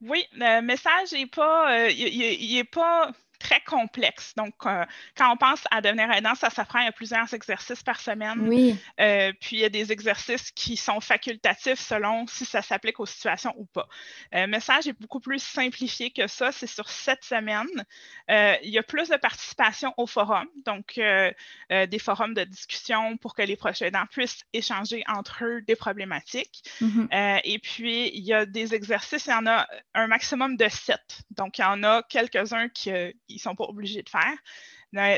oui, 0.00 0.24
le 0.32 0.60
message 0.60 1.14
pas. 1.34 1.86
Euh, 1.86 1.88
n'est 1.88 2.64
pas 2.64 3.10
très 3.44 3.60
complexe. 3.60 4.34
Donc, 4.36 4.54
euh, 4.64 4.84
quand 5.16 5.30
on 5.30 5.36
pense 5.36 5.62
à 5.70 5.82
devenir 5.82 6.10
aidant, 6.10 6.34
ça 6.34 6.48
s'apprend 6.48 6.84
à 6.84 6.90
plusieurs 6.92 7.32
exercices 7.34 7.82
par 7.82 8.00
semaine. 8.00 8.40
Oui. 8.48 8.76
Euh, 9.00 9.32
puis, 9.38 9.56
il 9.56 9.58
y 9.60 9.64
a 9.64 9.68
des 9.68 9.92
exercices 9.92 10.50
qui 10.50 10.76
sont 10.78 11.00
facultatifs 11.00 11.78
selon 11.78 12.26
si 12.26 12.46
ça 12.46 12.62
s'applique 12.62 12.98
aux 13.00 13.06
situations 13.06 13.54
ou 13.58 13.66
pas. 13.66 13.86
Le 14.32 14.40
euh, 14.40 14.46
message 14.46 14.86
est 14.86 14.98
beaucoup 14.98 15.20
plus 15.20 15.42
simplifié 15.42 16.10
que 16.10 16.26
ça. 16.26 16.52
C'est 16.52 16.66
sur 16.66 16.88
sept 16.88 17.22
semaines. 17.22 17.84
il 18.28 18.70
y 18.70 18.78
a 18.78 18.82
plus 18.82 19.10
de 19.10 19.16
participation 19.16 19.92
au 19.98 20.06
forum, 20.06 20.46
donc 20.64 20.98
des 21.70 21.98
forums 21.98 22.34
de 22.34 22.44
discussion 22.44 23.18
pour 23.18 23.34
que 23.34 23.42
les 23.42 23.56
prochains 23.56 23.86
aidants 23.86 24.06
puissent 24.10 24.44
échanger 24.54 25.04
entre 25.06 25.44
eux 25.44 25.62
des 25.62 25.76
problématiques. 25.76 26.62
Mm-hmm. 26.80 27.40
et 27.44 27.58
puis, 27.58 28.10
il 28.14 28.24
y 28.24 28.32
a 28.32 28.46
des 28.46 28.74
exercices, 28.74 29.26
il 29.26 29.30
y 29.30 29.34
en 29.34 29.46
a 29.46 29.66
un 29.94 30.06
maximum 30.06 30.56
de 30.56 30.68
sept. 30.68 31.22
Donc, 31.32 31.58
il 31.58 31.62
y 31.62 31.64
en 31.64 31.82
a 31.82 32.02
quelques-uns 32.08 32.68
qui 32.68 32.90
ils 33.34 33.38
ne 33.38 33.40
sont 33.40 33.56
pas 33.56 33.64
obligés 33.64 34.02
de 34.02 34.08
faire. 34.08 34.36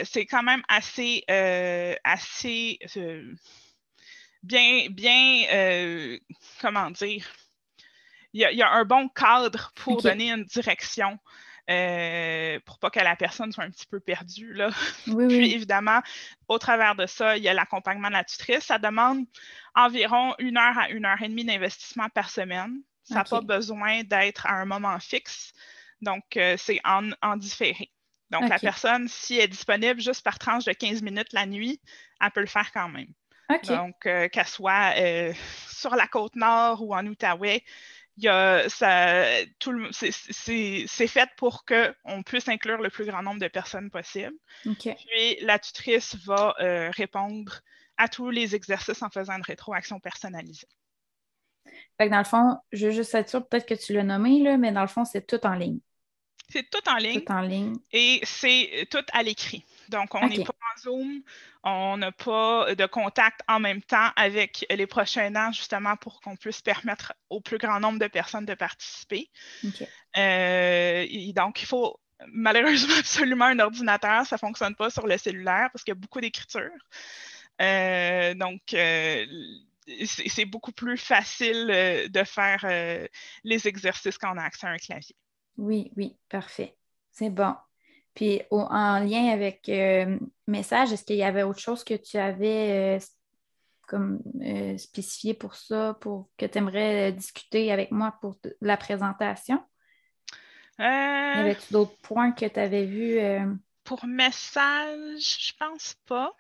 C'est 0.05 0.27
quand 0.27 0.43
même 0.43 0.63
assez, 0.69 1.25
euh, 1.31 1.95
assez 2.03 2.79
euh, 2.97 3.35
bien, 4.43 4.89
bien 4.91 5.45
euh, 5.53 6.19
comment 6.61 6.91
dire, 6.91 7.27
il 8.33 8.41
y, 8.41 8.63
a, 8.63 8.71
un 8.71 8.85
bon 8.85 9.09
cadre 9.09 9.73
pour 9.77 10.03
donner 10.03 10.31
une 10.31 10.45
direction. 10.45 11.19
pour 11.67 12.79
pas 12.79 12.91
que 12.91 13.01
la 13.01 13.17
personne 13.17 13.51
soit 13.53 13.65
un 13.65 13.71
petit 13.71 13.87
peu 13.87 13.99
perdue. 14.01 14.53
Là. 14.53 14.71
Puis 15.05 15.53
évidemment, 15.53 16.01
au 16.49 16.59
travers 16.59 16.95
de 16.95 17.07
ça, 17.07 17.37
il 17.37 17.43
y 17.43 17.49
a 17.49 17.55
l'accompagnement 17.55 18.09
de 18.09 18.15
la 18.15 18.25
tutrice. 18.25 18.65
Ça 18.65 18.79
demande 18.79 19.25
environ 19.75 20.35
une 20.39 20.59
heure 20.59 20.79
à 20.79 20.91
une 20.91 21.07
heure 21.07 21.21
et 21.23 21.29
demie 21.29 21.45
d'investissement 21.45 22.09
par 22.11 22.29
semaine. 22.31 22.83
Ça 23.05 23.17
n'a 23.17 23.25
pas 23.25 23.41
besoin 23.41 24.03
d'être 24.05 24.47
à 24.47 24.53
un 24.53 24.65
moment 24.65 24.99
fixe. 25.01 25.53
Donc, 26.03 26.25
c'est 26.33 26.81
en, 26.85 27.11
en, 27.23 27.37
différé. 27.37 27.91
Donc, 28.31 28.49
la 28.49 28.59
personne, 28.59 29.09
si 29.09 29.37
elle 29.37 29.45
est 29.45 29.49
disponible 29.49 30.01
juste 30.01 30.23
par 30.23 30.39
tranche 30.39 30.65
de 30.65 30.73
15 30.73 31.03
minutes 31.03 31.33
la 31.33 31.47
nuit, 31.47 31.81
elle 32.21 32.31
peut 32.31 32.41
le 32.41 32.47
faire 32.47 32.73
quand 32.73 32.89
même. 32.89 33.13
Donc, 33.69 34.07
euh, 34.07 34.29
qu'elle 34.29 34.47
soit 34.47 34.95
euh, 34.99 35.33
sur 35.69 35.95
la 35.95 36.09
côte 36.09 36.35
nord 36.35 36.83
ou 36.83 36.95
en 36.95 37.07
Outaouais, 37.07 37.63
c'est, 38.19 39.47
fait 41.07 41.29
pour 41.37 41.65
qu'on 41.65 42.23
puisse 42.25 42.49
inclure 42.49 42.81
le 42.81 42.91
plus 42.91 43.05
grand 43.05 43.23
nombre 43.23 43.41
de 43.41 43.49
personnes 43.49 43.91
possible. 43.91 44.35
Puis, 44.65 45.37
la 45.43 45.59
tutrice 45.59 46.17
va 46.25 46.55
euh, 46.61 46.91
répondre 46.91 47.61
à 47.97 48.09
tous 48.09 48.31
les 48.31 48.55
exercices 48.55 49.03
en 49.03 49.11
faisant 49.11 49.35
une 49.35 49.43
rétroaction 49.43 50.01
personnalisée. 50.01 50.69
Fait 51.99 52.09
dans 52.09 52.19
le 52.19 52.25
fond, 52.25 52.59
je 52.73 52.87
veux 52.87 52.93
juste 52.93 53.15
être 53.15 53.29
sûre, 53.29 53.47
peut-être 53.47 53.67
que 53.67 53.75
tu 53.75 53.93
l'as 53.93 54.03
nommé, 54.03 54.43
là, 54.43 54.57
mais 54.57 54.73
dans 54.73 54.83
le 54.83 54.87
fond, 54.87 55.05
c'est 55.05 55.27
tout 55.27 55.45
en 55.47 55.55
ligne. 55.55 55.81
C'est 56.49 56.71
tout 56.71 56.89
en 56.89 56.97
ligne. 56.97 57.21
Tout 57.23 57.33
en 57.33 57.41
ligne. 57.41 57.77
Et 57.93 58.21
c'est 58.23 58.87
tout 58.91 59.05
à 59.13 59.23
l'écrit. 59.23 59.65
Donc, 59.89 60.15
on 60.15 60.29
n'est 60.29 60.45
pas 60.45 60.53
en 60.53 60.81
Zoom, 60.81 61.23
on 61.63 61.97
n'a 61.97 62.13
pas 62.13 62.75
de 62.75 62.87
contact 62.87 63.41
en 63.49 63.59
même 63.59 63.83
temps 63.83 64.11
avec 64.17 64.65
les 64.71 64.87
prochains 64.87 65.35
ans, 65.35 65.53
justement, 65.53 65.97
pour 65.97 66.21
qu'on 66.21 66.37
puisse 66.37 66.63
permettre 66.63 67.13
au 67.31 67.41
plus 67.41 67.59
grand 67.59 67.81
nombre 67.81 67.99
de 67.99 68.07
personnes 68.07 68.47
de 68.47 68.55
participer. 68.55 69.31
Euh, 70.17 71.07
donc, 71.33 71.63
il 71.63 71.67
faut 71.67 71.99
malheureusement 72.29 72.95
absolument 72.99 73.47
un 73.47 73.59
ordinateur. 73.59 74.27
Ça 74.27 74.37
ne 74.37 74.39
fonctionne 74.39 74.75
pas 74.75 74.91
sur 74.91 75.07
le 75.07 75.19
cellulaire 75.19 75.69
parce 75.73 75.85
qu'il 75.85 75.93
y 75.93 75.97
a 75.97 76.01
beaucoup 76.01 76.21
d'écriture. 76.21 76.71
Euh, 77.61 78.35
donc, 78.35 78.63
euh, 78.75 79.27
c'est 80.05 80.45
beaucoup 80.45 80.73
plus 80.73 80.99
facile 80.99 81.67
de 82.09 82.25
faire 82.25 82.65
les 83.45 83.69
exercices 83.69 84.19
quand 84.19 84.35
on 84.35 84.39
a 84.39 84.43
accès 84.43 84.67
à 84.67 84.71
un 84.71 84.79
clavier. 84.79 85.15
Oui, 85.57 85.93
oui, 85.97 86.17
parfait. 86.29 86.77
C'est 87.13 87.31
bon. 87.31 87.55
Puis 88.15 88.41
en 88.51 88.99
lien 89.01 89.29
avec 89.29 89.69
euh, 89.69 90.19
message, 90.47 90.93
est-ce 90.93 91.05
qu'il 91.05 91.17
y 91.17 91.23
avait 91.23 91.43
autre 91.43 91.61
chose 91.61 91.85
que 91.85 91.95
tu 91.95 92.17
avais 92.17 92.97
euh, 92.97 93.05
comme 93.87 94.21
euh, 94.43 94.77
spécifié 94.79 95.35
pour 95.35 95.55
ça, 95.55 95.97
pour 96.01 96.31
que 96.39 96.47
tu 96.47 96.59
aimerais 96.59 97.13
discuter 97.13 97.71
avec 97.71 97.91
moi 97.91 98.15
pour 98.21 98.37
la 98.61 98.77
présentation? 98.77 99.63
Y 100.79 100.83
avait-tu 101.39 101.73
d'autres 101.73 101.97
points 102.03 102.33
que 102.33 102.47
tu 102.47 102.59
avais 102.59 102.87
vus? 102.87 103.19
Pour 103.85 104.07
message, 104.07 105.39
je 105.49 105.53
pense 105.59 105.95
pas. 106.07 106.35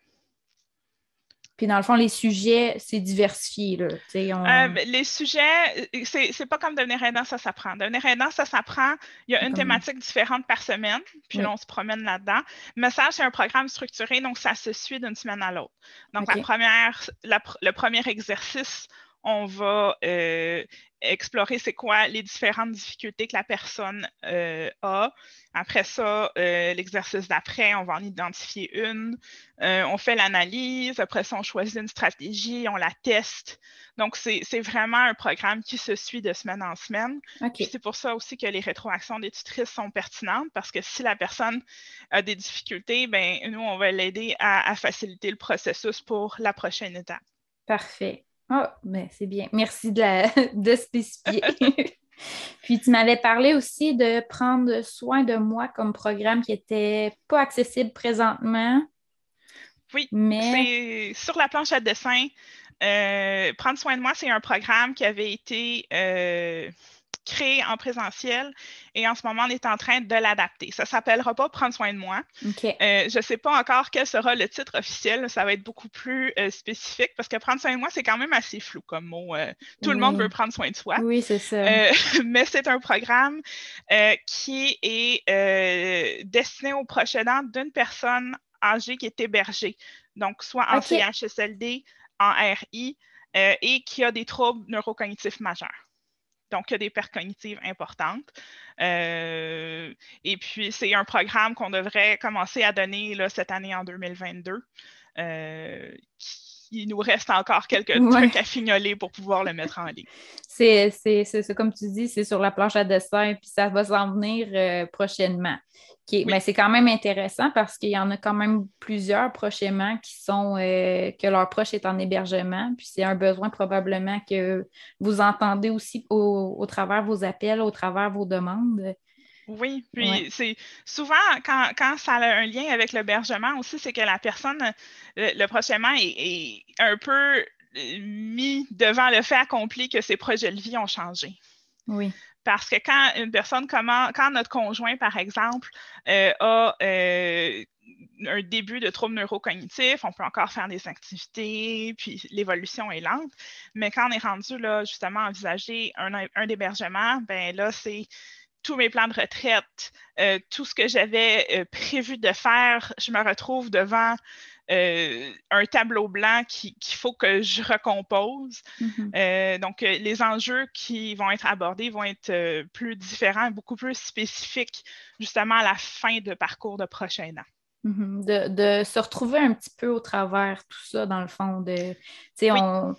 Puis 1.56 1.66
dans 1.66 1.76
le 1.76 1.82
fond, 1.82 1.94
les 1.94 2.10
sujets, 2.10 2.76
c'est 2.78 3.00
diversifié. 3.00 3.78
Là, 3.78 3.88
euh, 4.14 4.68
les 4.86 5.04
sujets, 5.04 5.88
euh, 5.94 6.04
c'est 6.04 6.46
pas 6.46 6.58
comme 6.58 6.75
devenir 6.75 7.02
aidant, 7.02 7.25
ça 7.25 7.38
s'apprend. 7.38 7.76
Devenir 7.76 8.04
aidant, 8.04 8.30
ça 8.30 8.44
s'apprend. 8.44 8.94
Il 9.26 9.32
y 9.32 9.36
a 9.36 9.44
une 9.44 9.54
thématique 9.54 9.98
différente 9.98 10.46
par 10.46 10.60
semaine, 10.60 11.00
puis 11.28 11.38
là, 11.38 11.50
on 11.50 11.56
se 11.56 11.64
promène 11.64 12.02
là-dedans. 12.02 12.40
Message, 12.76 13.12
c'est 13.12 13.22
un 13.22 13.30
programme 13.30 13.68
structuré, 13.68 14.20
donc 14.20 14.36
ça 14.36 14.54
se 14.54 14.72
suit 14.72 15.00
d'une 15.00 15.14
semaine 15.14 15.42
à 15.42 15.50
l'autre. 15.50 15.72
Donc, 16.12 16.34
la 16.34 16.42
première, 16.42 17.10
le 17.25 17.70
premier 17.72 18.06
exercice, 18.06 18.88
on 19.26 19.45
va 19.45 19.97
euh, 20.04 20.64
explorer 21.00 21.59
c'est 21.59 21.73
quoi 21.73 22.06
les 22.06 22.23
différentes 22.23 22.71
difficultés 22.71 23.26
que 23.26 23.37
la 23.37 23.42
personne 23.42 24.09
euh, 24.25 24.71
a. 24.83 25.12
Après 25.52 25.83
ça, 25.83 26.30
euh, 26.38 26.75
l'exercice 26.75 27.26
d'après, 27.26 27.75
on 27.75 27.85
va 27.85 27.95
en 27.95 28.04
identifier 28.04 28.71
une. 28.78 29.18
on 29.59 29.99
fait 29.99 30.14
l'analyse. 30.14 31.00
Après 31.00 31.25
ça, 31.25 31.37
on 31.37 31.42
choisit 31.42 31.75
une 31.75 31.88
stratégie, 31.88 32.68
on 32.68 32.76
la 32.76 32.92
teste. 33.02 33.59
Donc, 33.99 34.16
c'est 34.16 34.61
vraiment 34.61 34.99
un 34.99 35.14
programme 35.14 35.62
qui 35.62 35.76
se 35.76 35.97
suit 35.97 36.23
de 36.23 36.33
semaine 36.33 36.62
en 36.62 36.76
semaine. 36.76 37.21
C'est 37.59 37.83
pour 37.83 37.97
ça 37.97 38.14
aussi 38.14 38.37
que 38.37 38.47
les 38.47 38.61
rétroactions 38.61 39.18
des 39.18 39.33
tutrices 39.33 39.71
sont 39.71 39.90
pertinentes 39.90 40.49
parce 40.54 40.71
que 40.71 40.83
si 40.83 41.02
la 41.02 41.16
personne 41.16 41.62
a 42.12 42.23
des 42.23 42.37
difficultés, 42.37 43.09
ben, 43.09 43.38
nous, 43.50 43.61
on 43.61 43.76
va 43.76 43.90
l'aider 43.90 44.37
à, 44.38 44.71
à 44.71 44.76
faciliter 44.76 45.30
le 45.30 45.37
processus 45.37 46.00
pour 46.00 46.37
la 46.38 46.52
prochaine 46.52 46.95
étape. 46.95 47.23
Parfait. 47.66 48.25
Ah, 48.49 48.73
oh, 48.75 48.79
ben 48.85 49.09
c'est 49.11 49.26
bien. 49.26 49.49
Merci 49.53 49.93
de, 49.93 50.00
la, 50.00 50.29
de 50.55 50.76
spécifier. 50.76 51.43
Puis 52.62 52.81
tu 52.81 52.91
m'avais 52.91 53.17
parlé 53.17 53.55
aussi 53.55 53.95
de 53.95 54.21
prendre 54.29 54.83
soin 54.83 55.23
de 55.23 55.37
moi 55.37 55.69
comme 55.69 55.93
programme 55.93 56.43
qui 56.43 56.53
n'était 56.53 57.12
pas 57.29 57.41
accessible 57.41 57.93
présentement. 57.93 58.83
Oui, 59.95 60.09
mais 60.12 61.12
sur 61.15 61.37
la 61.37 61.49
planche 61.49 61.73
à 61.73 61.81
dessin. 61.81 62.26
Euh, 62.83 63.53
prendre 63.57 63.79
soin 63.79 63.97
de 63.97 64.03
moi, 64.03 64.12
c'est 64.15 64.31
un 64.31 64.41
programme 64.41 64.95
qui 64.95 65.05
avait 65.05 65.33
été 65.33 65.87
euh, 65.93 66.71
créé 67.26 67.62
en 67.64 67.76
présentiel 67.76 68.54
et 68.95 69.06
en 69.06 69.14
ce 69.14 69.26
moment, 69.26 69.42
on 69.47 69.50
est 69.50 69.66
en 69.66 69.76
train 69.76 70.00
de 70.00 70.14
l'adapter. 70.14 70.71
Ça 70.73 70.85
ne 70.85 70.87
s'appellera 70.88 71.35
pas 71.35 71.49
Prendre 71.49 71.75
soin 71.75 71.92
de 71.92 71.99
moi. 71.99 72.23
Euh, 72.45 73.09
je 73.09 73.16
ne 73.16 73.23
sais 73.23 73.37
pas 73.37 73.59
encore 73.59 73.90
quel 73.90 74.06
sera 74.06 74.35
le 74.35 74.49
titre 74.49 74.78
officiel. 74.78 75.28
Ça 75.28 75.45
va 75.45 75.52
être 75.52 75.62
beaucoup 75.62 75.88
plus 75.88 76.33
euh, 76.38 76.50
spécifique 76.50 77.11
parce 77.16 77.28
que 77.28 77.37
Prendre 77.37 77.61
soin 77.61 77.73
de 77.73 77.78
moi, 77.78 77.88
c'est 77.90 78.02
quand 78.02 78.16
même 78.16 78.33
assez 78.33 78.61
flou 78.61 78.80
comme 78.83 79.06
mot. 79.06 79.35
Euh, 79.35 79.52
tout 79.83 79.90
le 79.90 79.99
monde 79.99 80.18
veut 80.18 80.28
prendre 80.28 80.52
soin 80.52 80.71
de 80.71 80.76
soi. 80.76 80.99
Oui, 81.02 81.23
c'est 81.23 81.38
ça. 81.38 81.64
mais 82.25 82.45
c'est 82.45 82.68
un 82.68 82.78
programme 82.78 83.40
qui 84.26 84.78
est 84.83 86.25
destiné 86.25 86.73
au 86.73 86.85
proche 86.85 87.14
aidant 87.14 87.42
d'une 87.42 87.73
personne 87.73 88.37
âgée 88.62 88.97
qui 88.97 89.06
est 89.06 89.21
hébergée. 89.21 89.76
Donc, 90.14 90.42
soit 90.42 90.66
en 90.71 90.80
CHSLD, 90.80 91.85
en 92.18 92.33
RI, 92.33 92.97
et 93.35 93.83
qui 93.85 94.04
a 94.04 94.12
des 94.12 94.25
troubles 94.25 94.64
neurocognitifs 94.68 95.40
majeurs. 95.40 95.86
Donc, 96.50 96.71
il 96.71 96.75
y 96.75 96.76
a 96.76 96.79
des 96.79 96.91
pertes 96.91 97.12
cognitives 97.12 97.59
importantes. 97.65 98.33
Euh, 98.81 99.93
et 100.25 100.37
puis, 100.37 100.73
c'est 100.73 100.95
un 100.95 101.05
programme 101.05 101.55
qu'on 101.55 101.71
devrait 101.71 102.19
commencer 102.19 102.62
à 102.62 102.73
donner 102.73 103.17
cette 103.29 103.50
année 103.50 103.75
en 103.75 103.85
2022. 103.85 104.62
Euh, 105.19 105.93
il 106.70 106.88
nous 106.88 106.99
reste 106.99 107.30
encore 107.30 107.66
quelques 107.66 107.99
trucs 108.11 108.37
à 108.37 108.42
fignoler 108.42 108.96
pour 108.96 109.11
pouvoir 109.11 109.44
le 109.44 109.52
mettre 109.52 109.78
en 109.78 109.87
ligne. 109.87 110.06
C'est 110.49 110.92
comme 111.56 111.73
tu 111.73 111.90
dis, 111.90 112.08
c'est 112.08 112.25
sur 112.25 112.38
la 112.38 112.50
planche 112.50 112.76
à 112.76 112.85
dessin, 112.85 113.35
puis 113.35 113.50
ça 113.50 113.68
va 113.68 113.85
s'en 113.85 114.12
venir 114.12 114.49
euh, 114.52 114.87
prochainement. 114.87 115.56
Mais 116.12 116.38
c'est 116.38 116.54
quand 116.54 116.68
même 116.68 116.87
intéressant 116.87 117.50
parce 117.50 117.78
qu'il 117.78 117.90
y 117.90 117.99
en 117.99 118.11
a 118.12 118.16
quand 118.16 118.35
même 118.35 118.66
plusieurs 118.78 119.32
prochainement 119.32 119.99
qui 119.99 120.23
sont 120.23 120.56
euh, 120.56 121.11
que 121.11 121.26
leur 121.26 121.49
proche 121.49 121.75
est 121.75 121.85
en 121.85 121.99
hébergement. 121.99 122.73
Puis 122.76 122.88
c'est 122.92 123.02
un 123.02 123.16
besoin 123.16 123.50
probablement 123.50 124.20
que 124.28 124.66
vous 125.00 125.20
entendez 125.20 125.68
aussi 125.68 126.06
au, 126.08 126.64
travers 126.68 127.02
vos 127.02 127.25
appels, 127.25 127.61
au 127.61 127.73
travers 127.73 128.11
vos 128.11 128.25
demandes. 128.25 128.94
Oui, 129.49 129.85
puis 129.93 130.29
c'est 130.31 130.57
souvent 130.85 131.15
quand, 131.45 131.97
ça 131.99 132.15
a 132.15 132.37
un 132.38 132.47
lien 132.47 132.65
avec 132.71 132.93
l'hébergement 132.93 133.59
aussi, 133.59 133.79
c'est 133.79 133.93
que 133.93 134.00
la 134.00 134.19
personne, 134.19 134.59
le, 135.17 135.47
prochainement 135.47 135.95
est, 135.97 136.65
un 136.79 136.97
peu 136.97 137.38
euh, 137.38 137.99
mis 138.00 138.67
devant 138.71 139.09
le 139.11 139.23
fait 139.23 139.37
accompli 139.37 139.88
que 139.88 140.00
ses 140.00 140.17
projets 140.17 140.50
de 140.50 140.61
vie 140.61 140.76
ont 140.76 140.87
changé. 140.87 141.38
Oui. 141.87 142.12
Parce 142.43 142.69
que 142.69 142.76
quand 142.76 143.12
une 143.17 143.31
personne 143.31 143.67
comment, 143.67 144.11
quand 144.15 144.31
notre 144.31 144.50
conjoint, 144.50 144.97
par 144.97 145.17
exemple, 145.17 145.69
euh, 146.09 146.33
a 146.41 146.76
euh, 146.83 147.65
un 148.26 148.43
début 148.43 148.81
de 148.81 148.91
trouble 148.91 149.15
neurocognitif, 149.15 150.05
on 150.05 150.12
peut 150.12 150.25
encore 150.25 150.53
faire 150.53 150.69
des 150.69 150.88
activités, 150.88 151.95
puis 151.99 152.23
l'évolution 152.31 152.91
est 152.91 153.00
lente. 153.00 153.33
Mais 153.75 153.91
quand 153.91 154.09
on 154.09 154.12
est 154.12 154.23
rendu 154.23 154.59
là, 154.59 154.85
justement, 154.85 155.21
à 155.21 155.28
envisager 155.28 155.93
un, 155.97 156.15
un 156.15 156.49
hébergement, 156.49 157.21
ben 157.23 157.54
là, 157.54 157.73
c'est 157.73 158.09
tous 158.67 158.75
mes 158.75 158.91
plans 158.91 159.07
de 159.07 159.15
retraite, 159.15 159.93
euh, 160.19 160.41
tout 160.50 160.65
ce 160.65 160.75
que 160.75 160.89
j'avais 160.89 161.47
euh, 161.52 161.65
prévu 161.71 162.19
de 162.19 162.33
faire, 162.33 162.93
je 162.99 163.13
me 163.13 163.23
retrouve 163.23 163.71
devant 163.71 164.17
euh, 164.73 165.31
un 165.52 165.65
tableau 165.67 166.09
blanc 166.09 166.43
qu'il 166.49 166.75
faut 166.97 167.13
que 167.13 167.43
je 167.43 167.63
recompose. 167.63 168.61
Mm-hmm. 168.81 169.61
donc, 169.61 169.83
les 169.83 170.23
enjeux 170.23 170.67
qui 170.75 171.15
vont 171.15 171.31
être 171.31 171.47
abordés 171.47 171.91
vont 171.91 172.02
être 172.02 172.65
plus 172.73 172.97
différents, 172.97 173.52
beaucoup 173.52 173.76
plus 173.76 173.97
spécifiques, 173.97 174.85
justement 175.21 175.55
à 175.55 175.63
la 175.63 175.76
fin 175.76 176.19
de 176.19 176.35
parcours 176.35 176.76
de 176.76 176.87
prochain 176.87 177.31
an. 177.39 177.89
Mm-hmm. 177.89 178.52
de, 178.52 178.83
se 178.83 178.99
retrouver 178.99 179.39
un 179.39 179.52
petit 179.52 179.71
peu 179.79 179.87
au 179.87 180.00
travers 180.00 180.65
tout 180.65 180.85
ça, 180.87 181.07
dans 181.07 181.21
le 181.21 181.29
fond. 181.29 181.61
De, 181.61 181.95
on, 182.50 182.97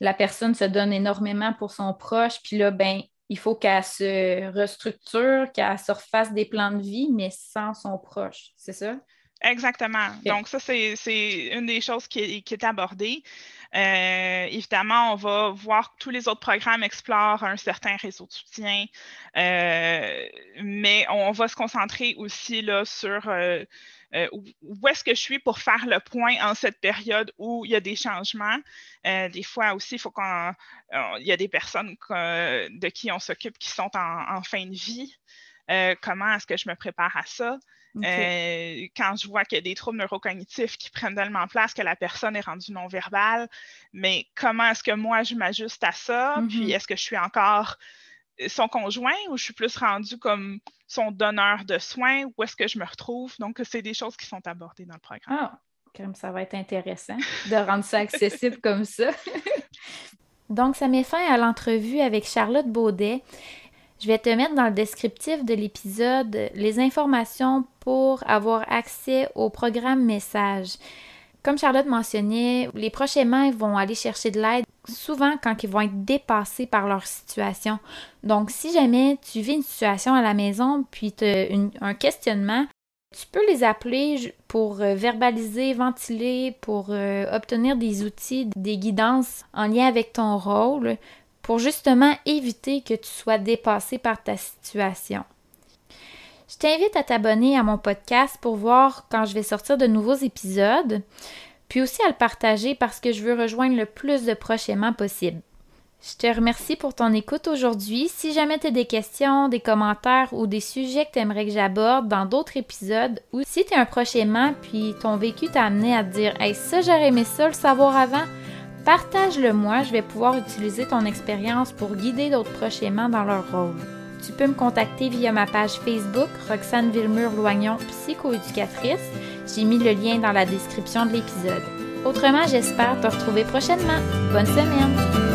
la 0.00 0.14
personne 0.14 0.54
se 0.54 0.64
donne 0.64 0.94
énormément 0.94 1.52
pour 1.52 1.72
son 1.72 1.92
proche, 1.92 2.40
puis 2.42 2.56
là, 2.56 2.70
ben, 2.70 3.02
il 3.30 3.38
faut 3.38 3.54
qu'elle 3.54 3.84
se 3.84 4.52
restructure, 4.52 5.50
qu'elle 5.52 5.78
se 5.78 5.92
refasse 5.92 6.34
des 6.34 6.44
plans 6.44 6.72
de 6.72 6.82
vie, 6.82 7.08
mais 7.12 7.30
sans 7.30 7.74
son 7.74 7.96
proche. 7.96 8.50
C'est 8.56 8.72
ça? 8.72 8.96
Exactement. 9.40 10.08
Donc, 10.26 10.48
ça, 10.48 10.58
c'est 10.58 11.48
une 11.52 11.64
des 11.64 11.80
choses 11.80 12.08
qui 12.08 12.44
est, 12.46 12.64
abordée. 12.64 13.22
Euh, 13.74 14.46
évidemment, 14.50 15.12
on 15.12 15.14
va 15.14 15.50
voir 15.50 15.92
que 15.92 15.98
tous 16.00 16.10
les 16.10 16.26
autres 16.26 16.40
programmes 16.40 16.82
explorent 16.82 17.44
un 17.44 17.56
certain 17.56 17.96
réseau 17.96 18.26
de 18.26 18.32
soutien, 18.32 18.84
euh, 19.36 20.28
mais 20.62 21.06
on 21.08 21.30
va 21.30 21.46
se 21.46 21.54
concentrer 21.54 22.16
aussi 22.18 22.62
là, 22.62 22.84
sur 22.84 23.28
euh, 23.28 23.64
euh, 24.14 24.28
où 24.32 24.88
est-ce 24.88 25.04
que 25.04 25.14
je 25.14 25.20
suis 25.20 25.38
pour 25.38 25.58
faire 25.58 25.86
le 25.86 26.00
point 26.00 26.34
en 26.42 26.54
cette 26.54 26.80
période 26.80 27.32
où 27.38 27.64
il 27.64 27.70
y 27.70 27.76
a 27.76 27.80
des 27.80 27.96
changements? 27.96 28.58
Euh, 29.06 29.28
des 29.28 29.42
fois 29.42 29.74
aussi, 29.74 29.96
il 29.96 29.98
faut 29.98 30.10
qu'on. 30.10 30.52
Il 31.18 31.26
y 31.26 31.32
a 31.32 31.36
des 31.36 31.48
personnes 31.48 31.96
de 32.10 32.88
qui 32.88 33.12
on 33.12 33.18
s'occupe 33.18 33.58
qui 33.58 33.68
sont 33.68 33.90
en, 33.94 34.42
fin 34.42 34.66
de 34.66 34.74
vie. 34.74 35.16
Euh, 35.70 35.94
comment 36.00 36.34
est-ce 36.34 36.46
que 36.46 36.56
je 36.56 36.68
me 36.68 36.74
prépare 36.74 37.16
à 37.16 37.24
ça? 37.26 37.58
quand 37.92 39.16
je 39.20 39.26
vois 39.26 39.44
qu'il 39.44 39.56
y 39.56 39.58
a 39.58 39.62
des 39.62 39.74
troubles 39.74 39.98
neurocognitifs 39.98 40.76
qui 40.76 40.90
prennent 40.90 41.16
tellement 41.16 41.48
place 41.48 41.74
que 41.74 41.82
la 41.82 41.96
personne 41.96 42.36
est 42.36 42.40
rendue 42.40 42.70
non-verbale, 42.70 43.48
mais 43.92 44.28
comment 44.36 44.70
est-ce 44.70 44.84
que 44.84 44.92
moi 44.92 45.24
je 45.24 45.34
m'ajuste 45.34 45.82
à 45.82 45.90
ça? 45.90 46.36
Puis 46.48 46.66
mm-hmm. 46.68 46.76
est-ce 46.76 46.86
que 46.86 46.94
je 46.94 47.02
suis 47.02 47.18
encore 47.18 47.78
son 48.48 48.68
conjoint 48.68 49.16
ou 49.30 49.36
je 49.36 49.44
suis 49.44 49.54
plus 49.54 49.76
rendue 49.76 50.18
comme 50.18 50.58
son 50.86 51.10
donneur 51.10 51.64
de 51.64 51.78
soins? 51.78 52.24
Où 52.36 52.42
est-ce 52.42 52.56
que 52.56 52.68
je 52.68 52.78
me 52.78 52.84
retrouve? 52.84 53.34
Donc, 53.38 53.60
c'est 53.64 53.82
des 53.82 53.94
choses 53.94 54.16
qui 54.16 54.26
sont 54.26 54.46
abordées 54.46 54.84
dans 54.84 54.94
le 54.94 55.00
programme. 55.00 55.38
Ah, 55.40 55.58
comme 55.96 56.14
ça 56.14 56.30
va 56.30 56.42
être 56.42 56.54
intéressant 56.54 57.18
de 57.50 57.56
rendre 57.56 57.84
ça 57.84 57.98
accessible 57.98 58.58
comme 58.62 58.84
ça. 58.84 59.10
Donc, 60.50 60.76
ça 60.76 60.88
met 60.88 61.04
fin 61.04 61.24
à 61.32 61.36
l'entrevue 61.36 62.00
avec 62.00 62.24
Charlotte 62.24 62.66
Baudet. 62.66 63.22
Je 64.00 64.06
vais 64.06 64.18
te 64.18 64.30
mettre 64.30 64.54
dans 64.54 64.64
le 64.64 64.70
descriptif 64.70 65.44
de 65.44 65.54
l'épisode 65.54 66.50
les 66.54 66.80
informations 66.80 67.66
pour 67.80 68.22
avoir 68.26 68.64
accès 68.72 69.28
au 69.34 69.50
programme 69.50 70.04
Message. 70.04 70.76
Comme 71.42 71.58
Charlotte 71.58 71.86
mentionnait, 71.86 72.68
les 72.74 72.90
prochainement 72.90 73.50
vont 73.50 73.76
aller 73.76 73.94
chercher 73.94 74.30
de 74.30 74.40
l'aide 74.40 74.64
souvent 74.88 75.34
quand 75.42 75.62
ils 75.62 75.70
vont 75.70 75.80
être 75.80 76.04
dépassés 76.04 76.66
par 76.66 76.86
leur 76.88 77.06
situation. 77.06 77.78
Donc, 78.22 78.50
si 78.50 78.72
jamais 78.72 79.18
tu 79.30 79.40
vis 79.40 79.54
une 79.54 79.62
situation 79.62 80.14
à 80.14 80.22
la 80.22 80.34
maison 80.34 80.84
puis 80.90 81.12
tu 81.12 81.24
as 81.24 81.48
un 81.80 81.94
questionnement, 81.94 82.66
tu 83.16 83.26
peux 83.26 83.44
les 83.48 83.64
appeler 83.64 84.34
pour 84.46 84.80
euh, 84.80 84.94
verbaliser, 84.94 85.74
ventiler, 85.74 86.56
pour 86.60 86.86
euh, 86.90 87.26
obtenir 87.34 87.76
des 87.76 88.04
outils, 88.04 88.48
des 88.54 88.78
guidances 88.78 89.44
en 89.52 89.66
lien 89.66 89.86
avec 89.86 90.12
ton 90.12 90.38
rôle, 90.38 90.96
pour 91.42 91.58
justement 91.58 92.14
éviter 92.26 92.82
que 92.82 92.94
tu 92.94 93.08
sois 93.08 93.38
dépassé 93.38 93.98
par 93.98 94.22
ta 94.22 94.36
situation. 94.36 95.24
Je 96.48 96.56
t'invite 96.56 96.96
à 96.96 97.02
t'abonner 97.02 97.56
à 97.56 97.62
mon 97.62 97.78
podcast 97.78 98.36
pour 98.40 98.56
voir 98.56 99.06
quand 99.10 99.24
je 99.24 99.34
vais 99.34 99.42
sortir 99.42 99.76
de 99.78 99.86
nouveaux 99.86 100.14
épisodes, 100.14 101.02
puis 101.70 101.80
aussi 101.80 102.02
à 102.02 102.08
le 102.08 102.14
partager 102.14 102.74
parce 102.74 103.00
que 103.00 103.12
je 103.12 103.22
veux 103.22 103.40
rejoindre 103.40 103.76
le 103.76 103.86
plus 103.86 104.26
de 104.26 104.34
prochainement 104.34 104.92
possible. 104.92 105.40
Je 106.02 106.16
te 106.16 106.34
remercie 106.34 106.76
pour 106.76 106.94
ton 106.94 107.12
écoute 107.12 107.46
aujourd'hui. 107.46 108.08
Si 108.08 108.32
jamais 108.32 108.58
tu 108.58 108.66
as 108.66 108.70
des 108.70 108.86
questions, 108.86 109.48
des 109.48 109.60
commentaires 109.60 110.28
ou 110.32 110.46
des 110.46 110.60
sujets 110.60 111.04
que 111.04 111.12
tu 111.12 111.18
aimerais 111.18 111.44
que 111.44 111.52
j'aborde 111.52 112.08
dans 112.08 112.24
d'autres 112.24 112.56
épisodes, 112.56 113.20
ou 113.32 113.42
si 113.46 113.64
tu 113.64 113.74
es 113.74 113.76
un 113.76 113.84
prochainement 113.84 114.54
puis 114.62 114.94
ton 115.00 115.16
vécu 115.16 115.48
t'a 115.48 115.64
amené 115.64 115.94
à 115.94 116.02
te 116.02 116.14
dire 116.14 116.34
Hey, 116.40 116.54
ça, 116.54 116.80
j'aurais 116.80 117.08
aimé 117.08 117.24
ça 117.24 117.48
le 117.48 117.54
savoir 117.54 117.96
avant, 117.96 118.24
partage-le 118.84 119.52
moi. 119.52 119.82
Je 119.82 119.92
vais 119.92 120.02
pouvoir 120.02 120.38
utiliser 120.38 120.88
ton 120.88 121.04
expérience 121.04 121.72
pour 121.72 121.94
guider 121.94 122.30
d'autres 122.30 122.52
prochainement 122.52 123.10
dans 123.10 123.24
leur 123.24 123.50
rôle. 123.52 123.99
Tu 124.24 124.32
peux 124.32 124.46
me 124.46 124.54
contacter 124.54 125.08
via 125.08 125.32
ma 125.32 125.46
page 125.46 125.80
Facebook 125.84 126.28
Roxane 126.48 126.90
Villemur-Loignon, 126.90 127.76
psychoéducatrice. 127.88 129.00
J'ai 129.54 129.64
mis 129.64 129.78
le 129.78 129.92
lien 129.92 130.18
dans 130.18 130.32
la 130.32 130.44
description 130.44 131.06
de 131.06 131.12
l'épisode. 131.12 131.62
Autrement, 132.04 132.46
j'espère 132.48 133.00
te 133.00 133.06
retrouver 133.06 133.44
prochainement. 133.44 134.00
Bonne 134.32 134.46
semaine! 134.46 135.29